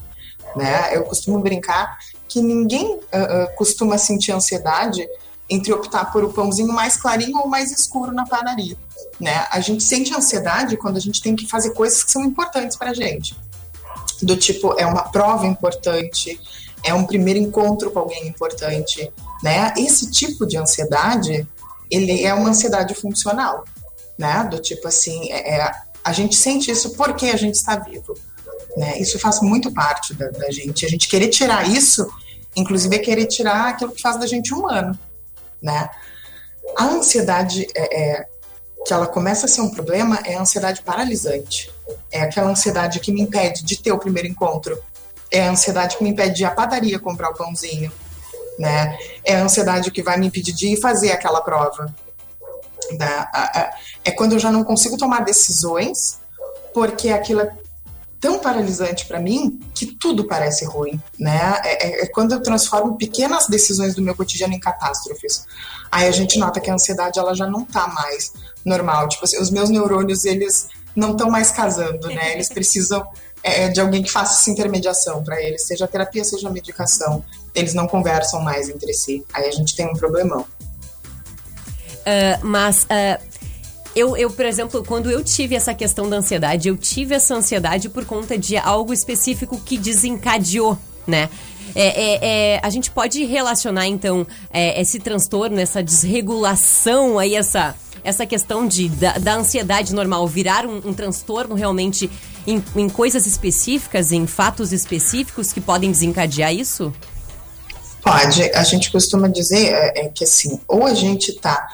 [0.55, 0.95] Né?
[0.95, 5.07] Eu costumo brincar que ninguém uh, uh, costuma sentir ansiedade
[5.49, 8.77] entre optar por o pãozinho mais clarinho ou mais escuro na padaria.
[9.19, 9.45] Né?
[9.49, 12.93] A gente sente ansiedade quando a gente tem que fazer coisas que são importantes para
[12.93, 13.35] gente.
[14.21, 16.39] Do tipo, é uma prova importante,
[16.83, 19.11] é um primeiro encontro com alguém importante,
[19.43, 19.73] né?
[19.77, 21.47] Esse tipo de ansiedade,
[21.89, 23.63] ele é uma ansiedade funcional,
[24.17, 24.47] né?
[24.49, 25.71] Do tipo assim, é, é
[26.03, 28.15] a gente sente isso porque a gente está vivo,
[28.75, 28.97] né?
[28.99, 30.85] Isso faz muito parte da, da gente.
[30.85, 32.07] A gente querer tirar isso,
[32.55, 34.97] inclusive, é querer tirar aquilo que faz da gente humano,
[35.61, 35.89] né?
[36.77, 38.27] A ansiedade é, é,
[38.85, 41.71] que ela começa a ser um problema é a ansiedade paralisante.
[42.11, 44.77] É aquela ansiedade que me impede de ter o primeiro encontro.
[45.29, 47.91] É a ansiedade que me impede de ir à padaria comprar o pãozinho.
[48.57, 48.97] Né?
[49.23, 51.93] É a ansiedade que vai me impedir de ir fazer aquela prova.
[52.91, 53.27] Né?
[54.03, 56.19] É quando eu já não consigo tomar decisões
[56.73, 57.51] porque aquilo é
[58.21, 61.59] tão paralisante para mim que tudo parece ruim, né?
[61.65, 65.47] É, é, é, quando eu transformo pequenas decisões do meu cotidiano em catástrofes.
[65.91, 68.31] Aí a gente nota que a ansiedade ela já não tá mais
[68.65, 69.07] normal.
[69.09, 72.33] Tipo assim, os meus neurônios eles não estão mais casando, né?
[72.33, 73.05] Eles precisam
[73.43, 77.23] é, de alguém que faça essa intermediação para eles, seja terapia, seja medicação.
[77.53, 79.23] Eles não conversam mais entre si.
[79.33, 80.45] Aí a gente tem um problemão.
[82.01, 83.31] Uh, mas uh,
[83.95, 87.89] eu, eu, por exemplo, quando eu tive essa questão da ansiedade, eu tive essa ansiedade
[87.89, 91.29] por conta de algo específico que desencadeou, né?
[91.75, 92.19] É, é,
[92.55, 98.67] é, a gente pode relacionar, então, é, esse transtorno, essa desregulação aí, essa, essa questão
[98.67, 102.09] de, da, da ansiedade normal virar um, um transtorno realmente
[102.45, 106.93] em, em, coisas específicas, em fatos específicos que podem desencadear isso?
[108.01, 108.43] Pode.
[108.53, 111.67] A gente costuma dizer é, é que, assim, ou a gente está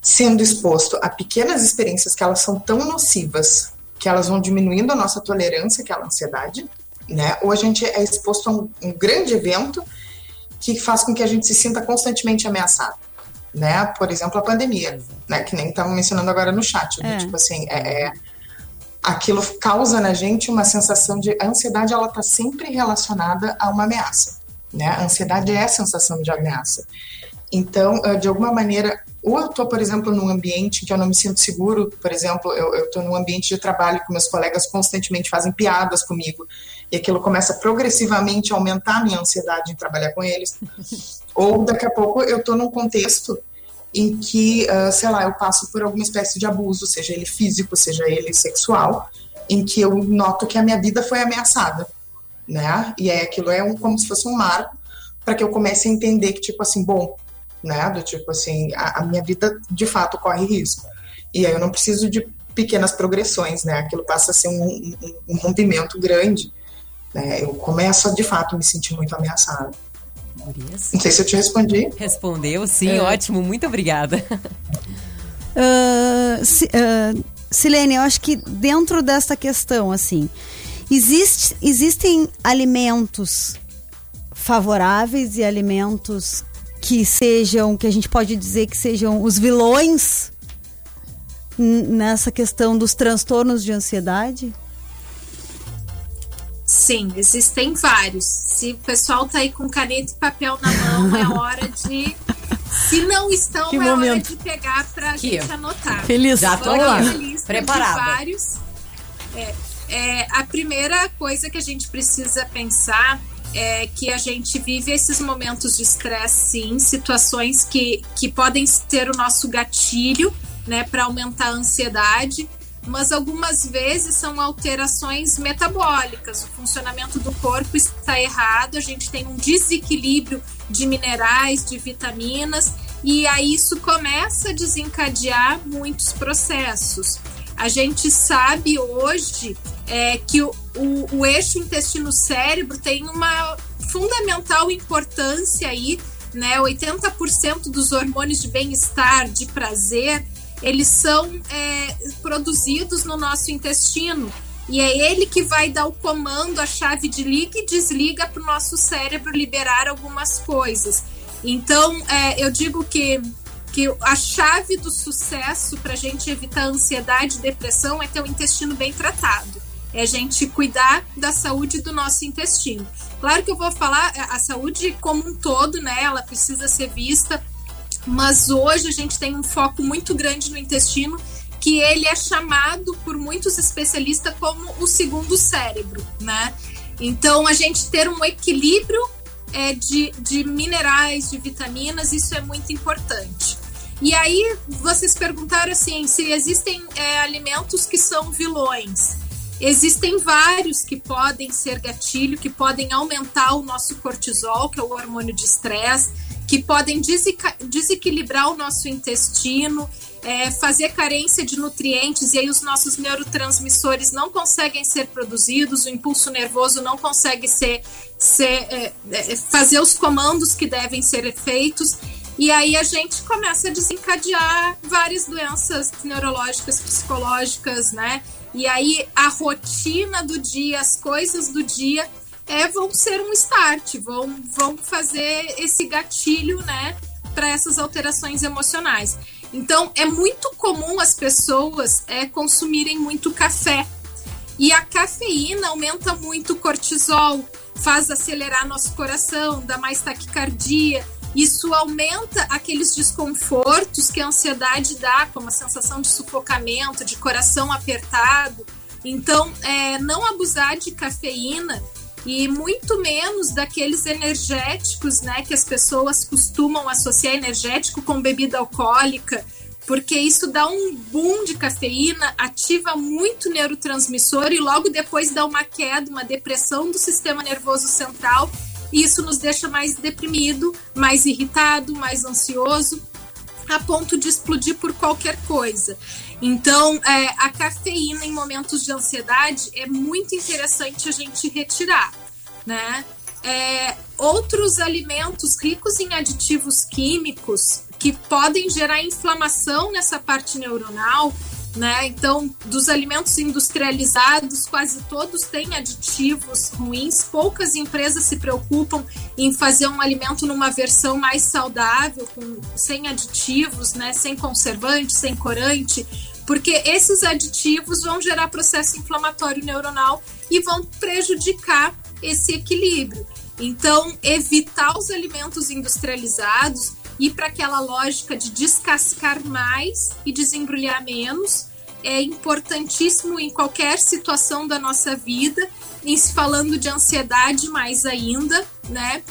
[0.00, 4.94] sendo exposto a pequenas experiências que elas são tão nocivas que elas vão diminuindo a
[4.94, 6.68] nossa tolerância àquela ansiedade,
[7.08, 7.36] né?
[7.42, 9.82] Ou a gente é exposto a um, um grande evento
[10.60, 12.98] que faz com que a gente se sinta constantemente ameaçado,
[13.56, 13.86] né?
[13.98, 15.42] Por exemplo, a pandemia, né?
[15.42, 17.16] Que nem estavam mencionando agora no chat, né?
[17.16, 18.12] tipo assim, é, é,
[19.02, 23.84] aquilo causa na gente uma sensação de a ansiedade, ela está sempre relacionada a uma
[23.84, 24.40] ameaça,
[24.72, 24.86] né?
[24.88, 26.86] A ansiedade é a sensação de ameaça.
[27.50, 31.14] Então, de alguma maneira, ou eu estou, por exemplo, num ambiente que eu não me
[31.14, 35.52] sinto seguro, por exemplo, eu estou num ambiente de trabalho que meus colegas constantemente fazem
[35.52, 36.46] piadas comigo,
[36.90, 40.58] e aquilo começa progressivamente a aumentar a minha ansiedade em trabalhar com eles.
[41.34, 43.38] ou daqui a pouco eu estou num contexto
[43.96, 47.74] em que, uh, sei lá, eu passo por alguma espécie de abuso, seja ele físico,
[47.74, 49.10] seja ele sexual,
[49.48, 51.86] em que eu noto que a minha vida foi ameaçada,
[52.46, 52.94] né?
[52.98, 54.76] E aí aquilo é um, como se fosse um marco
[55.24, 57.16] para que eu comece a entender que, tipo assim, bom,
[57.64, 57.88] né?
[57.90, 60.86] Do tipo assim, a, a, minha vida de fato corre risco.
[61.32, 63.78] E aí eu não preciso de pequenas progressões, né?
[63.78, 64.96] Aquilo passa a ser um, um,
[65.28, 66.52] um rompimento grande.
[67.14, 67.42] Né?
[67.42, 69.70] Eu começo a de fato me sentir muito ameaçada.
[70.92, 71.88] Não sei se eu te respondi.
[71.96, 73.02] Respondeu, sim, é.
[73.02, 74.24] ótimo, muito obrigada.
[75.56, 80.28] Uh, uh, Silene, eu acho que dentro dessa questão, assim,
[80.90, 83.56] existe, existem alimentos
[84.34, 86.44] favoráveis e alimentos
[86.82, 90.30] que sejam, que a gente pode dizer que sejam os vilões
[91.58, 94.52] nessa questão dos transtornos de ansiedade?
[96.66, 98.24] Sim, existem vários.
[98.24, 102.16] Se o pessoal tá aí com caneta e papel na mão, é hora de.
[102.88, 104.26] Se não estão, que é momento.
[104.26, 106.04] hora de pegar pra que gente anotar.
[106.04, 106.98] Feliz, já tô lá.
[107.46, 108.00] Preparada.
[108.00, 108.56] Vários.
[109.34, 109.54] É,
[109.88, 113.20] é, a primeira coisa que a gente precisa pensar
[113.54, 119.08] é que a gente vive esses momentos de estresse, sim, situações que, que podem ser
[119.08, 120.34] o nosso gatilho,
[120.66, 122.48] né, para aumentar a ansiedade,
[122.86, 126.44] mas algumas vezes são alterações metabólicas.
[126.44, 132.72] O funcionamento do corpo está errado, a gente tem um desequilíbrio de minerais, de vitaminas,
[133.02, 137.18] e aí isso começa a desencadear muitos processos.
[137.56, 139.56] A gente sabe hoje
[139.86, 143.56] é, que o, o, o eixo intestino-cérebro tem uma
[143.90, 145.98] fundamental importância aí,
[146.34, 146.58] né?
[146.58, 150.24] 80% dos hormônios de bem-estar, de prazer,
[150.66, 154.32] eles são é, produzidos no nosso intestino.
[154.68, 158.42] E é ele que vai dar o comando, a chave de liga e desliga para
[158.42, 161.04] o nosso cérebro liberar algumas coisas.
[161.44, 163.22] Então, é, eu digo que
[163.72, 168.26] que a chave do sucesso para a gente evitar ansiedade e depressão é ter o
[168.26, 169.60] intestino bem tratado.
[169.92, 172.88] É a gente cuidar da saúde do nosso intestino.
[173.20, 176.02] Claro que eu vou falar a saúde como um todo, né?
[176.02, 177.44] Ela precisa ser vista,
[178.06, 181.20] mas hoje a gente tem um foco muito grande no intestino,
[181.60, 186.54] que ele é chamado por muitos especialistas como o segundo cérebro, né?
[187.00, 189.00] Então a gente ter um equilíbrio
[189.52, 193.58] é, de, de minerais, de vitaminas, isso é muito importante.
[194.00, 199.16] E aí vocês perguntaram assim se existem é, alimentos que são vilões.
[199.60, 204.92] Existem vários que podem ser gatilho, que podem aumentar o nosso cortisol, que é o
[204.92, 206.10] hormônio de estresse,
[206.46, 207.00] que podem
[207.60, 209.88] desequilibrar o nosso intestino,
[210.22, 215.88] é, fazer carência de nutrientes, e aí os nossos neurotransmissores não conseguem ser produzidos, o
[215.88, 217.82] impulso nervoso não consegue ser,
[218.18, 221.96] ser é, é, fazer os comandos que devem ser feitos.
[222.38, 228.22] E aí a gente começa a desencadear várias doenças neurológicas, psicológicas, né?
[228.54, 232.08] E aí a rotina do dia, as coisas do dia
[232.46, 236.96] é, vão ser um start, vão, vão fazer esse gatilho, né,
[237.34, 239.18] para essas alterações emocionais.
[239.52, 243.86] Então é muito comum as pessoas é, consumirem muito café.
[244.58, 247.44] E a cafeína aumenta muito o cortisol,
[247.74, 251.06] faz acelerar nosso coração, dá mais taquicardia.
[251.36, 257.70] Isso aumenta aqueles desconfortos que a ansiedade dá, como a sensação de sufocamento, de coração
[257.70, 258.64] apertado.
[259.04, 261.82] Então, é, não abusar de cafeína
[262.24, 269.44] e muito menos daqueles energéticos, né, que as pessoas costumam associar energético com bebida alcoólica,
[269.86, 275.62] porque isso dá um boom de cafeína, ativa muito neurotransmissor e logo depois dá uma
[275.62, 278.50] queda, uma depressão do sistema nervoso central.
[278.92, 283.02] E isso nos deixa mais deprimido, mais irritado, mais ansioso,
[283.68, 285.98] a ponto de explodir por qualquer coisa.
[286.40, 292.12] Então, é, a cafeína em momentos de ansiedade é muito interessante a gente retirar,
[292.64, 293.04] né?
[293.42, 301.32] É, outros alimentos ricos em aditivos químicos que podem gerar inflamação nessa parte neuronal,
[301.76, 302.06] né?
[302.06, 307.22] Então, dos alimentos industrializados, quase todos têm aditivos ruins.
[307.22, 309.04] Poucas empresas se preocupam
[309.36, 314.12] em fazer um alimento numa versão mais saudável, com, sem aditivos, né?
[314.12, 316.06] Sem conservante, sem corante,
[316.46, 323.26] porque esses aditivos vão gerar processo inflamatório neuronal e vão prejudicar esse equilíbrio.
[323.58, 331.66] Então, evitar os alimentos industrializados ir para aquela lógica de descascar mais e desembrulhar menos
[332.02, 335.68] é importantíssimo em qualquer situação da nossa vida,
[336.04, 339.22] em se falando de ansiedade mais ainda, né?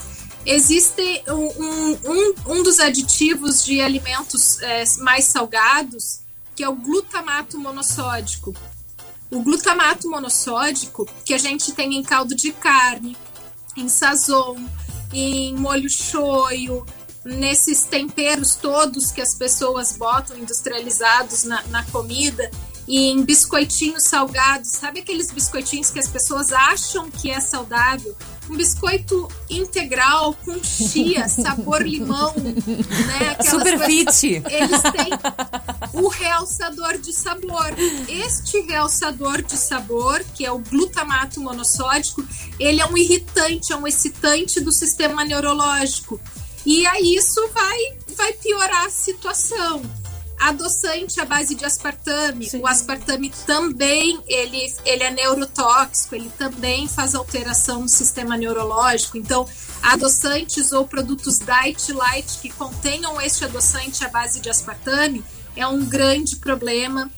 [0.46, 6.20] Existe um, um, um, dos aditivos de alimentos é, mais salgados,
[6.56, 8.54] que é o glutamato monossódico.
[9.32, 13.18] O glutamato monossódico, que a gente tem em caldo de carne,
[13.76, 14.58] em sazon,
[15.12, 16.86] em molho shoyu,
[17.26, 22.50] nesses temperos todos que as pessoas botam industrializados na, na comida
[22.88, 28.16] e em biscoitinhos salgados, sabe aqueles biscoitinhos que as pessoas acham que é saudável?
[28.48, 33.30] Um biscoito integral com chia, sabor limão, né?
[33.32, 34.44] Aquelas Super coisas- fit.
[34.48, 37.74] Eles têm o realçador de sabor.
[38.08, 42.24] Este realçador de sabor, que é o glutamato monossódico,
[42.60, 46.22] ele é um irritante, é um excitante do sistema neurológico.
[46.66, 49.82] E aí isso vai, vai piorar a situação.
[50.38, 52.50] Adoçante à base de aspartame.
[52.60, 59.18] O aspartame também ele, ele é neurotóxico, ele também faz alteração no sistema neurológico.
[59.18, 59.48] Então,
[59.82, 65.24] adoçantes ou produtos diet light que contenham este adoçante à base de aspartame
[65.56, 67.10] é um grande problema.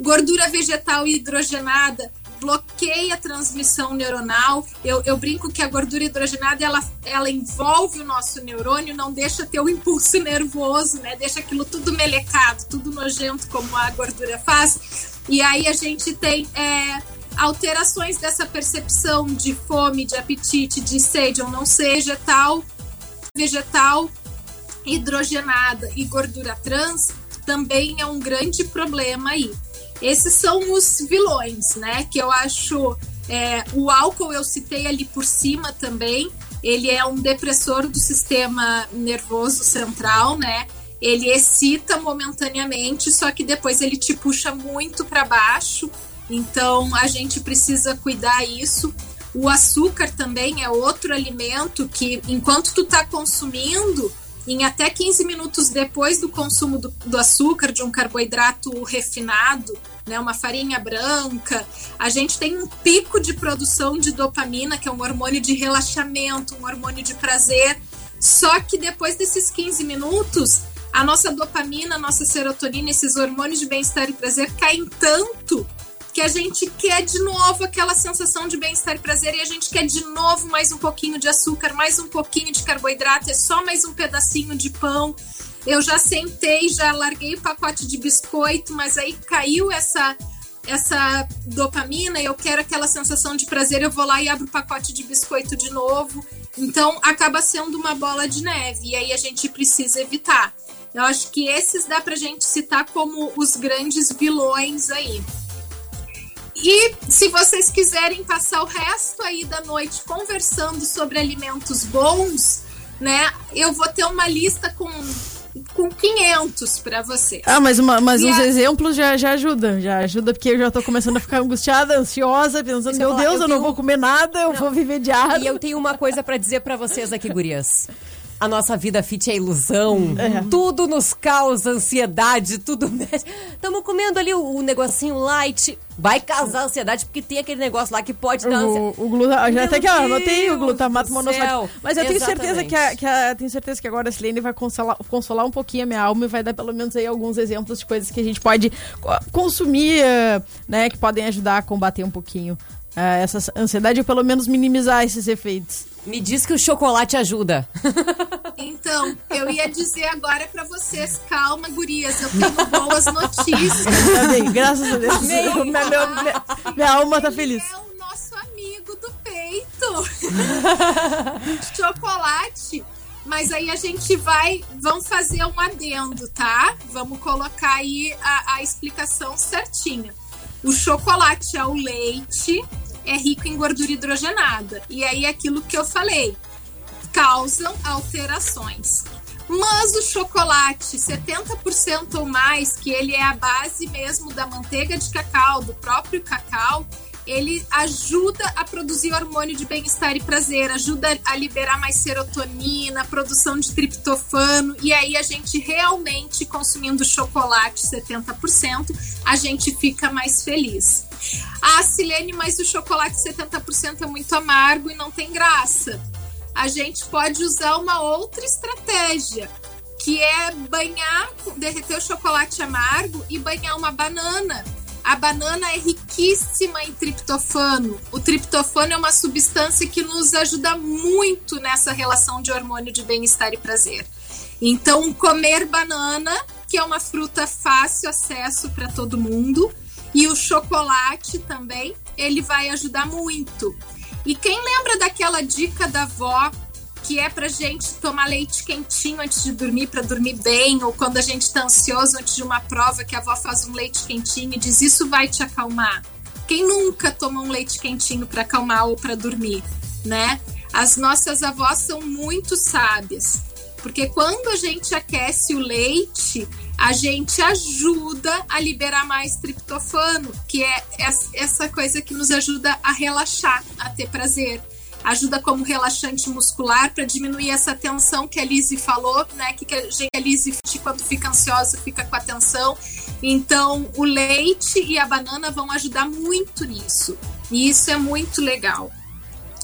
[0.00, 2.12] Gordura vegetal hidrogenada
[2.42, 4.66] bloqueia a transmissão neuronal.
[4.84, 9.46] Eu, eu brinco que a gordura hidrogenada ela, ela envolve o nosso neurônio, não deixa
[9.46, 11.14] ter o impulso nervoso, né?
[11.16, 15.20] Deixa aquilo tudo melecado, tudo nojento como a gordura faz.
[15.28, 17.00] E aí a gente tem é,
[17.36, 22.64] alterações dessa percepção de fome, de apetite, de sede ou não seja, tal
[23.34, 24.10] vegetal
[24.84, 27.12] hidrogenada e gordura trans
[27.46, 29.50] também é um grande problema aí.
[30.02, 32.06] Esses são os vilões, né?
[32.10, 32.96] Que eu acho.
[33.28, 36.30] é, o álcool eu citei ali por cima também.
[36.62, 40.66] Ele é um depressor do sistema nervoso central, né?
[41.00, 45.90] Ele excita momentaneamente, só que depois ele te puxa muito para baixo.
[46.28, 48.94] Então a gente precisa cuidar isso.
[49.34, 54.12] O açúcar também é outro alimento que, enquanto tu tá consumindo,
[54.46, 59.72] em até 15 minutos depois do consumo do, do açúcar, de um carboidrato refinado,
[60.06, 61.66] né, uma farinha branca.
[61.98, 66.54] A gente tem um pico de produção de dopamina, que é um hormônio de relaxamento,
[66.56, 67.80] um hormônio de prazer.
[68.20, 73.66] Só que depois desses 15 minutos, a nossa dopamina, a nossa serotonina, esses hormônios de
[73.66, 75.66] bem-estar e prazer caem tanto
[76.12, 79.70] que a gente quer de novo aquela sensação de bem-estar e prazer e a gente
[79.70, 83.64] quer de novo mais um pouquinho de açúcar, mais um pouquinho de carboidrato, é só
[83.64, 85.16] mais um pedacinho de pão.
[85.66, 90.16] Eu já sentei, já larguei o pacote de biscoito, mas aí caiu essa
[90.64, 94.92] essa dopamina eu quero aquela sensação de prazer, eu vou lá e abro o pacote
[94.92, 96.24] de biscoito de novo.
[96.56, 100.54] Então acaba sendo uma bola de neve e aí a gente precisa evitar.
[100.94, 105.22] Eu acho que esses dá pra gente citar como os grandes vilões aí.
[106.54, 112.62] E se vocês quiserem passar o resto aí da noite conversando sobre alimentos bons,
[113.00, 113.32] né?
[113.52, 114.88] Eu vou ter uma lista com
[115.74, 117.42] com 500 para vocês.
[117.46, 119.80] Ah, mas, uma, mas E uns a- exemplos já, já ajuda.
[119.80, 123.34] Já ajuda, porque eu já tô começando a ficar angustiada, ansiosa, pensando, meu falar, Deus,
[123.34, 125.40] eu eu, não tenho- vou comer nada, eu vou viver de ar.
[125.40, 127.88] E eu tenho uma coisa pra dizer pra vocês aqui, gurias.
[128.42, 130.16] A nossa vida fit é ilusão.
[130.50, 133.24] Tudo nos causa ansiedade, tudo mexe.
[133.52, 135.78] Estamos comendo ali o, o negocinho light.
[135.96, 138.94] Vai causar ansiedade, porque tem aquele negócio lá que pode dar ansiedade.
[138.98, 141.68] O, o gluta, já Meu até que ó, anotei o glutamato do monossódico.
[141.82, 142.68] Mas eu tenho certeza Exatamente.
[142.68, 145.84] que, a, que a- tenho certeza que agora a Silene vai consolar, consolar um pouquinho
[145.84, 148.24] a minha alma e vai dar pelo menos aí alguns exemplos de coisas que a
[148.24, 152.58] gente pode co- consumir, eh, né, que podem ajudar a combater um pouquinho
[152.96, 155.84] eh, essa ansiedade ou pelo menos minimizar esses efeitos.
[156.06, 157.68] Me diz que o chocolate ajuda.
[158.54, 163.84] Então, eu ia dizer agora para vocês, calma, gurias, eu tenho boas notícias.
[164.14, 165.22] Tá bem, graças a Deus.
[165.22, 166.42] Meio- minha, minha- minha-
[166.76, 167.62] minha alma tá feliz.
[167.72, 170.04] É o nosso amigo do peito.
[171.74, 172.84] Chocolate.
[173.24, 176.74] Mas aí a gente vai, vamos fazer um adendo, tá?
[176.92, 180.12] Vamos colocar aí a, a explicação certinha.
[180.64, 182.62] O chocolate ao leite
[183.04, 184.82] é rico em gordura hidrogenada.
[184.88, 186.36] E aí aquilo que eu falei,
[187.12, 189.04] causam alterações.
[189.48, 195.10] Mas o chocolate, 70% ou mais, que ele é a base mesmo da manteiga de
[195.10, 196.86] cacau, do próprio cacau,
[197.26, 203.58] ele ajuda a produzir hormônio de bem-estar e prazer, ajuda a liberar mais serotonina, produção
[203.58, 211.06] de triptofano, e aí a gente realmente consumindo chocolate 70%, a gente fica mais feliz.
[211.60, 216.00] Ah, Silene, mas o chocolate 70% é muito amargo e não tem graça
[216.54, 219.50] a gente pode usar uma outra estratégia,
[220.02, 224.64] que é banhar, derreter o chocolate amargo e banhar uma banana.
[225.02, 228.00] A banana é riquíssima em triptofano.
[228.12, 233.52] O triptofano é uma substância que nos ajuda muito nessa relação de hormônio de bem-estar
[233.52, 234.06] e prazer.
[234.60, 236.32] Então, comer banana,
[236.68, 239.72] que é uma fruta fácil acesso para todo mundo,
[240.14, 243.74] e o chocolate também, ele vai ajudar muito.
[244.24, 246.50] E quem lembra daquela dica da avó
[247.02, 251.16] que é pra gente tomar leite quentinho antes de dormir, para dormir bem, ou quando
[251.16, 254.54] a gente tá ansioso antes de uma prova, que a avó faz um leite quentinho
[254.54, 256.02] e diz isso vai te acalmar.
[256.46, 259.62] Quem nunca toma um leite quentinho para acalmar ou para dormir,
[260.04, 260.40] né?
[260.72, 263.42] As nossas avós são muito sábias,
[263.82, 266.48] porque quando a gente aquece o leite,
[266.82, 272.76] a gente ajuda a liberar mais triptofano, que é es- essa coisa que nos ajuda
[272.82, 274.60] a relaxar, a ter prazer.
[275.04, 279.52] Ajuda como relaxante muscular para diminuir essa tensão que a Lizzie falou, né?
[279.52, 282.76] Que, a gente, a quando fica ansiosa, fica com a tensão.
[283.22, 287.16] Então, o leite e a banana vão ajudar muito nisso.
[287.50, 288.90] E isso é muito legal.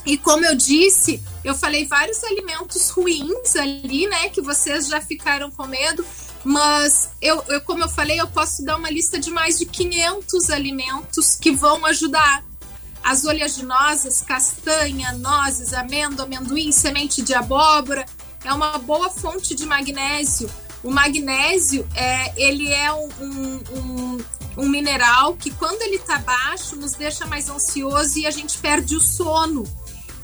[0.06, 4.28] E como eu disse, eu falei vários alimentos ruins ali, né?
[4.28, 6.04] Que vocês já ficaram com medo.
[6.44, 10.50] Mas eu, eu, como eu falei, eu posso dar uma lista de mais de 500
[10.50, 12.44] alimentos que vão ajudar.
[13.02, 18.04] As oleaginosas, castanha, nozes, amêndoa, amendoim, semente de abóbora,
[18.44, 20.50] é uma boa fonte de magnésio.
[20.82, 24.18] O magnésio, é, ele é um, um,
[24.58, 28.94] um, mineral que quando ele está baixo nos deixa mais ansioso e a gente perde
[28.94, 29.64] o sono.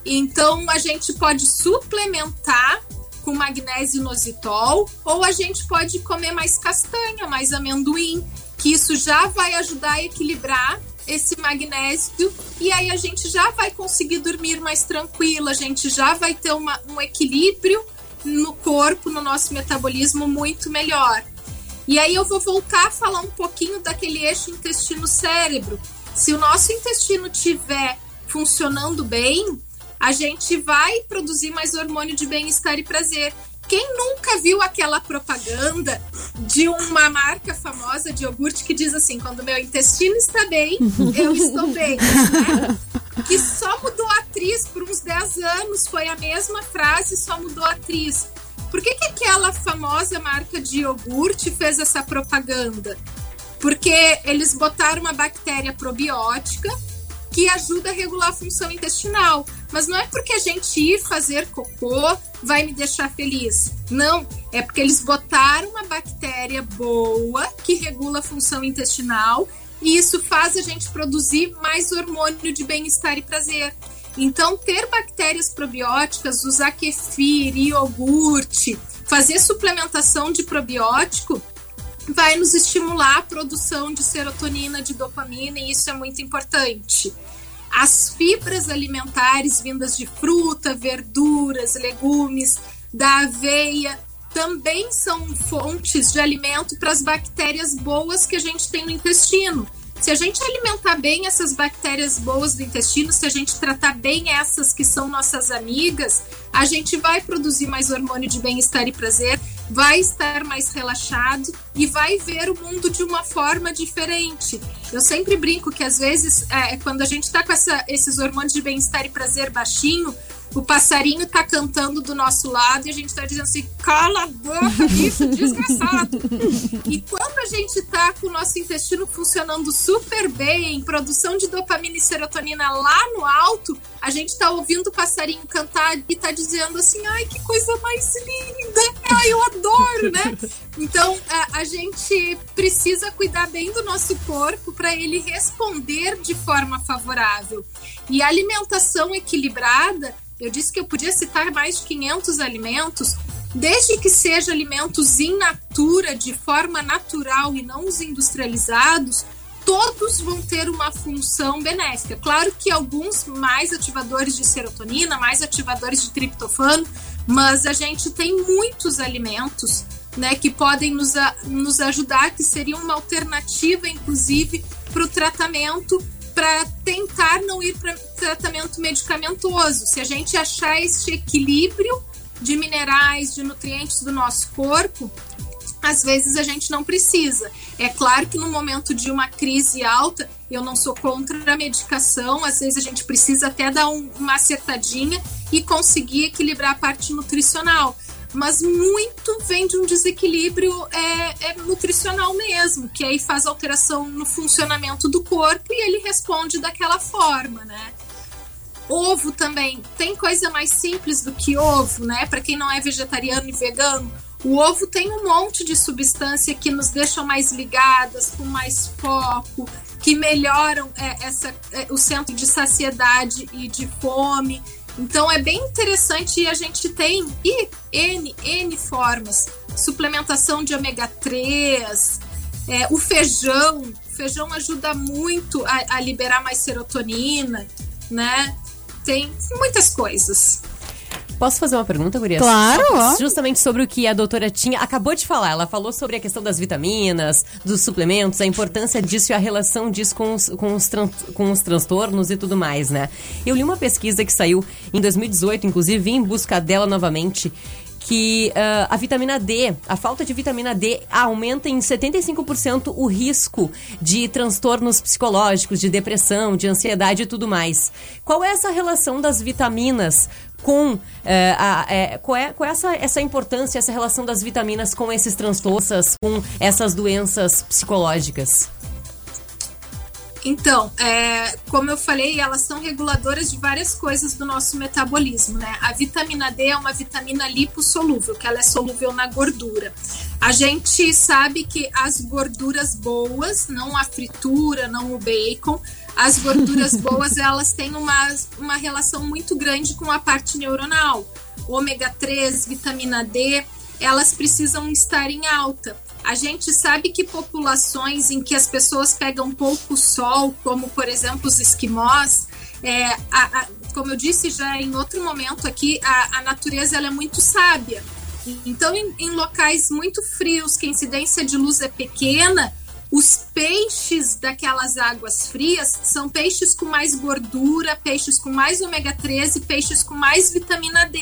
[0.04, 2.82] Então a gente pode suplementar
[3.24, 8.24] com magnésio inositol ou a gente pode comer mais castanha, mais amendoim,
[8.58, 13.70] que isso já vai ajudar a equilibrar esse magnésio e aí a gente já vai
[13.70, 17.84] conseguir dormir mais tranquila, a gente já vai ter uma, um equilíbrio
[18.24, 21.22] no corpo, no nosso metabolismo muito melhor.
[21.86, 25.78] E aí eu vou voltar a falar um pouquinho daquele eixo intestino-cérebro.
[26.14, 29.60] Se o nosso intestino tiver funcionando bem,
[30.04, 33.32] a gente vai produzir mais hormônio de bem-estar e prazer.
[33.66, 35.98] Quem nunca viu aquela propaganda
[36.40, 40.76] de uma marca famosa de iogurte que diz assim: quando meu intestino está bem,
[41.16, 41.96] eu estou bem.
[41.96, 42.78] Né?
[43.26, 47.64] Que só mudou a atriz por uns 10 anos, foi a mesma frase, só mudou
[47.64, 48.28] a atriz.
[48.70, 52.98] Por que, que aquela famosa marca de iogurte fez essa propaganda?
[53.58, 56.68] Porque eles botaram uma bactéria probiótica
[57.34, 59.44] que ajuda a regular a função intestinal.
[59.72, 63.72] Mas não é porque a gente ir fazer cocô vai me deixar feliz.
[63.90, 69.48] Não, é porque eles botaram uma bactéria boa que regula a função intestinal
[69.82, 73.74] e isso faz a gente produzir mais hormônio de bem-estar e prazer.
[74.16, 78.78] Então, ter bactérias probióticas, usar kefir, iogurte,
[79.08, 81.42] fazer suplementação de probiótico
[82.08, 87.12] vai nos estimular a produção de serotonina, de dopamina, e isso é muito importante.
[87.70, 92.58] As fibras alimentares vindas de fruta, verduras, legumes,
[92.92, 93.98] da aveia,
[94.32, 99.66] também são fontes de alimento para as bactérias boas que a gente tem no intestino.
[100.00, 104.28] Se a gente alimentar bem essas bactérias boas do intestino, se a gente tratar bem
[104.28, 109.40] essas que são nossas amigas, a gente vai produzir mais hormônio de bem-estar e prazer,
[109.70, 114.60] vai estar mais relaxado e vai ver o mundo de uma forma diferente.
[114.92, 118.52] Eu sempre brinco que às vezes, é, quando a gente está com essa, esses hormônios
[118.52, 120.14] de bem-estar e prazer baixinho,
[120.54, 124.26] o passarinho tá cantando do nosso lado e a gente tá dizendo assim: cala a
[124.26, 126.18] boca, bicho desgraçado.
[126.86, 131.96] e quando a gente tá com o nosso intestino funcionando super bem, produção de dopamina
[131.96, 136.78] e serotonina lá no alto, a gente tá ouvindo o passarinho cantar e tá dizendo
[136.78, 138.80] assim: ai, que coisa mais linda,
[139.10, 140.38] ai, eu adoro, né?
[140.78, 146.78] Então a, a gente precisa cuidar bem do nosso corpo para ele responder de forma
[146.80, 147.64] favorável.
[148.08, 150.14] E a alimentação equilibrada
[150.44, 153.16] eu disse que eu podia citar mais de 500 alimentos,
[153.54, 159.24] desde que sejam alimentos in natura, de forma natural e não os industrializados,
[159.64, 162.16] todos vão ter uma função benéfica.
[162.16, 166.86] Claro que alguns mais ativadores de serotonina, mais ativadores de triptofano,
[167.26, 169.84] mas a gente tem muitos alimentos
[170.16, 175.98] né, que podem nos, a, nos ajudar, que seriam uma alternativa, inclusive, para o tratamento
[176.34, 179.86] para tentar não ir para tratamento medicamentoso.
[179.86, 182.02] Se a gente achar esse equilíbrio
[182.40, 185.10] de minerais, de nutrientes do nosso corpo,
[185.80, 187.50] às vezes a gente não precisa.
[187.78, 192.44] É claro que no momento de uma crise alta, eu não sou contra a medicação,
[192.44, 195.22] às vezes a gente precisa até dar um, uma acertadinha
[195.52, 197.96] e conseguir equilibrar a parte nutricional
[198.34, 204.26] mas muito vem de um desequilíbrio é, é, nutricional mesmo, que aí faz alteração no
[204.26, 207.92] funcionamento do corpo e ele responde daquela forma, né?
[208.88, 212.26] Ovo também tem coisa mais simples do que ovo, né?
[212.26, 214.12] Para quem não é vegetariano e vegano,
[214.44, 219.66] o ovo tem um monte de substância que nos deixam mais ligadas, com mais foco,
[220.00, 224.62] que melhoram é, essa, é, o centro de saciedade e de fome.
[224.98, 229.48] Então é bem interessante e a gente tem e N, N formas.
[229.76, 232.20] Suplementação de ômega 3,
[232.68, 233.80] é, o feijão.
[233.80, 237.66] O feijão ajuda muito a, a liberar mais serotonina,
[238.10, 238.56] né?
[239.04, 240.62] Tem muitas coisas.
[241.38, 242.40] Posso fazer uma pergunta, Gurias?
[242.40, 243.16] Claro, ó.
[243.18, 245.50] Justamente sobre o que a doutora tinha acabou de falar.
[245.50, 249.90] Ela falou sobre a questão das vitaminas, dos suplementos, a importância disso e a relação
[249.90, 253.08] disso com os, com os, tran com os transtornos e tudo mais, né?
[253.44, 257.52] Eu li uma pesquisa que saiu em 2018, inclusive vim em busca dela novamente,
[258.04, 263.70] que uh, a vitamina D, a falta de vitamina D aumenta em 75% o risco
[264.00, 267.90] de transtornos psicológicos, de depressão, de ansiedade e tudo mais.
[268.22, 270.28] Qual é essa relação das vitaminas
[270.64, 274.94] com é, a, é, qual é, qual é essa, essa importância, essa relação das vitaminas
[274.94, 278.70] com esses transtornos, com essas doenças psicológicas?
[280.44, 285.74] Então, é, como eu falei, elas são reguladoras de várias coisas do nosso metabolismo, né?
[285.80, 289.92] A vitamina D é uma vitamina lipossolúvel, que ela é solúvel na gordura.
[290.38, 295.80] A gente sabe que as gorduras boas, não a fritura, não o bacon,
[296.16, 301.26] as gorduras boas elas têm uma, uma relação muito grande com a parte neuronal.
[301.68, 303.64] ômega 3, vitamina D,
[304.00, 305.96] elas precisam estar em alta.
[306.22, 311.48] A gente sabe que populações em que as pessoas pegam pouco sol, como por exemplo
[311.48, 312.48] os esquimós,
[312.82, 317.06] é, a, a, como eu disse já em outro momento aqui, a, a natureza ela
[317.06, 318.02] é muito sábia.
[318.66, 322.74] Então, em, em locais muito frios, que a incidência de luz é pequena,
[323.14, 329.54] Os peixes daquelas águas frias são peixes com mais gordura, peixes com mais ômega 3
[329.54, 331.20] e peixes com mais vitamina D.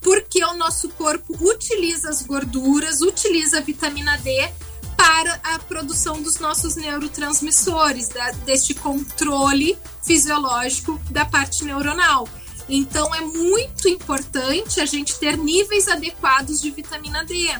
[0.00, 4.50] Porque o nosso corpo utiliza as gorduras, utiliza a vitamina D
[4.96, 12.28] para a produção dos nossos neurotransmissores, da, deste controle fisiológico da parte neuronal.
[12.68, 17.54] Então é muito importante a gente ter níveis adequados de vitamina D.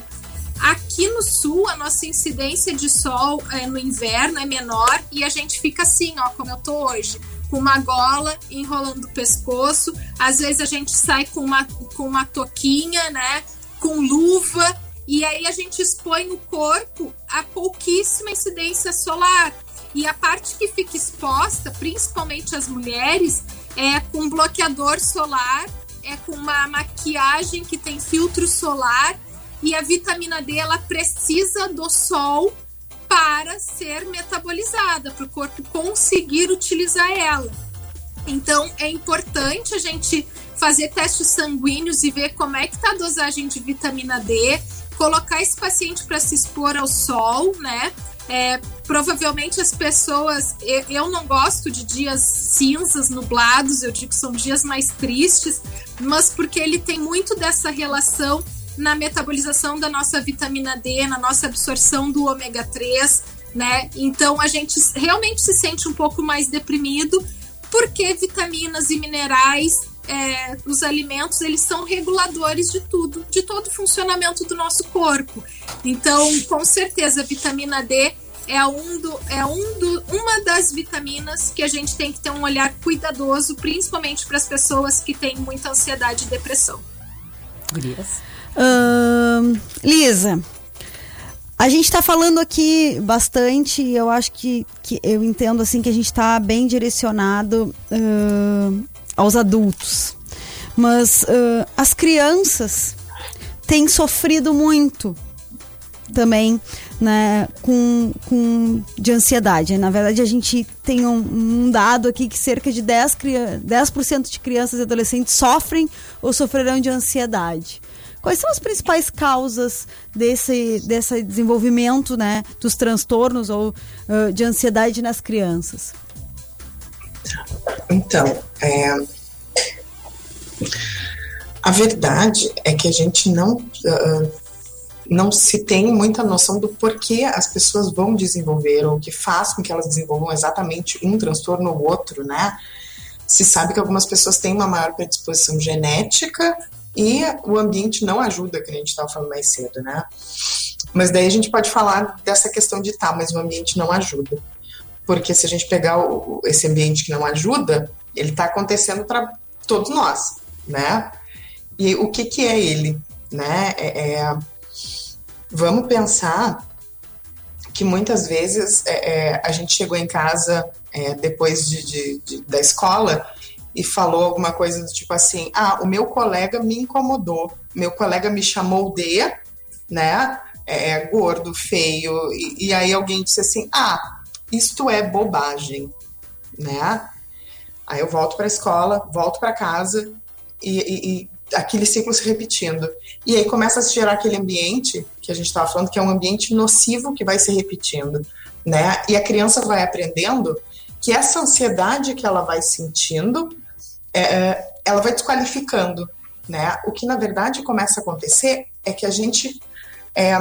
[0.60, 5.28] Aqui no sul, a nossa incidência de sol é, no inverno é menor e a
[5.28, 9.92] gente fica assim, ó, como eu tô hoje, com uma gola enrolando o pescoço.
[10.18, 11.64] Às vezes a gente sai com uma,
[11.96, 13.42] com uma toquinha, né?
[13.80, 14.80] Com luva.
[15.06, 19.52] E aí a gente expõe o corpo a pouquíssima incidência solar.
[19.94, 23.44] E a parte que fica exposta, principalmente as mulheres,
[23.76, 25.66] é com bloqueador solar,
[26.02, 29.18] é com uma maquiagem que tem filtro solar
[29.64, 32.54] e a vitamina D ela precisa do sol
[33.08, 37.50] para ser metabolizada, para o corpo conseguir utilizar ela.
[38.26, 42.94] Então é importante a gente fazer testes sanguíneos e ver como é que está a
[42.94, 44.60] dosagem de vitamina D,
[44.96, 47.90] colocar esse paciente para se expor ao sol, né?
[48.28, 50.56] É, provavelmente as pessoas.
[50.62, 55.62] Eu, eu não gosto de dias cinzas, nublados, eu digo que são dias mais tristes,
[56.00, 58.42] mas porque ele tem muito dessa relação
[58.76, 63.22] na metabolização da nossa vitamina D, na nossa absorção do ômega 3,
[63.54, 63.90] né?
[63.94, 67.24] Então a gente realmente se sente um pouco mais deprimido,
[67.70, 69.72] porque vitaminas e minerais,
[70.08, 75.42] é, os alimentos, eles são reguladores de tudo, de todo o funcionamento do nosso corpo.
[75.84, 78.14] Então, com certeza, a vitamina D
[78.46, 82.30] é, um do, é um do, uma das vitaminas que a gente tem que ter
[82.30, 86.80] um olhar cuidadoso, principalmente para as pessoas que têm muita ansiedade e depressão.
[87.72, 88.33] Gurias.
[89.82, 90.40] Lisa,
[91.58, 95.92] a gente está falando aqui bastante, eu acho que, que eu entendo assim que a
[95.92, 98.82] gente está bem direcionado ahn,
[99.16, 100.16] aos adultos.
[100.76, 102.96] Mas ahn, as crianças
[103.66, 105.16] têm sofrido muito
[106.12, 106.60] também
[107.00, 109.76] né, com, com, de ansiedade.
[109.78, 113.92] Na verdade, a gente tem um, um dado aqui que cerca de 10%, cria- 10
[114.30, 115.88] de crianças e adolescentes sofrem
[116.20, 117.80] ou sofrerão de ansiedade.
[118.24, 123.74] Quais são as principais causas desse, desse desenvolvimento né, dos transtornos ou
[124.08, 125.92] ah, de ansiedade nas crianças?
[127.90, 128.96] Então, é,
[131.62, 134.22] a verdade é que a gente não, ah,
[135.10, 139.62] não se tem muita noção do porquê as pessoas vão desenvolver ou que faz com
[139.62, 142.56] que elas desenvolvam exatamente um transtorno ou outro, né?
[143.26, 146.56] Se sabe que algumas pessoas têm uma maior predisposição genética
[146.96, 150.04] e o ambiente não ajuda, que a gente estava falando mais cedo, né?
[150.92, 154.38] Mas daí a gente pode falar dessa questão de tá, mas o ambiente não ajuda.
[155.06, 159.32] Porque se a gente pegar o- esse ambiente que não ajuda, ele está acontecendo para
[159.66, 160.36] todos nós,
[160.66, 161.10] né?
[161.78, 162.98] E o que, que é ele,
[163.30, 163.74] né?
[163.76, 164.38] É, é-
[165.50, 166.66] vamos pensar
[167.72, 172.40] que muitas vezes é, é, a gente chegou em casa é, depois de, de- de-
[172.42, 173.26] da escola
[173.74, 178.30] e falou alguma coisa do tipo assim: ah, o meu colega me incomodou, meu colega
[178.30, 179.20] me chamou de,
[179.90, 180.40] né?
[180.66, 184.20] É, gordo, feio, e, e aí alguém disse assim: ah,
[184.50, 185.92] isto é bobagem,
[186.58, 187.08] né?
[187.86, 190.12] Aí eu volto para a escola, volto para casa
[190.62, 192.88] e, e- e aquele ciclo se repetindo.
[193.26, 196.02] E aí começa a se gerar aquele ambiente que a gente estava falando, que é
[196.02, 198.24] um ambiente nocivo que vai se repetindo,
[198.64, 199.02] né?
[199.08, 200.58] E a criança vai aprendendo
[201.00, 203.54] que essa ansiedade que ela vai sentindo,
[204.14, 206.08] é, ela vai desqualificando,
[206.48, 206.76] né?
[206.86, 209.60] O que na verdade começa a acontecer é que a gente
[210.14, 210.34] é,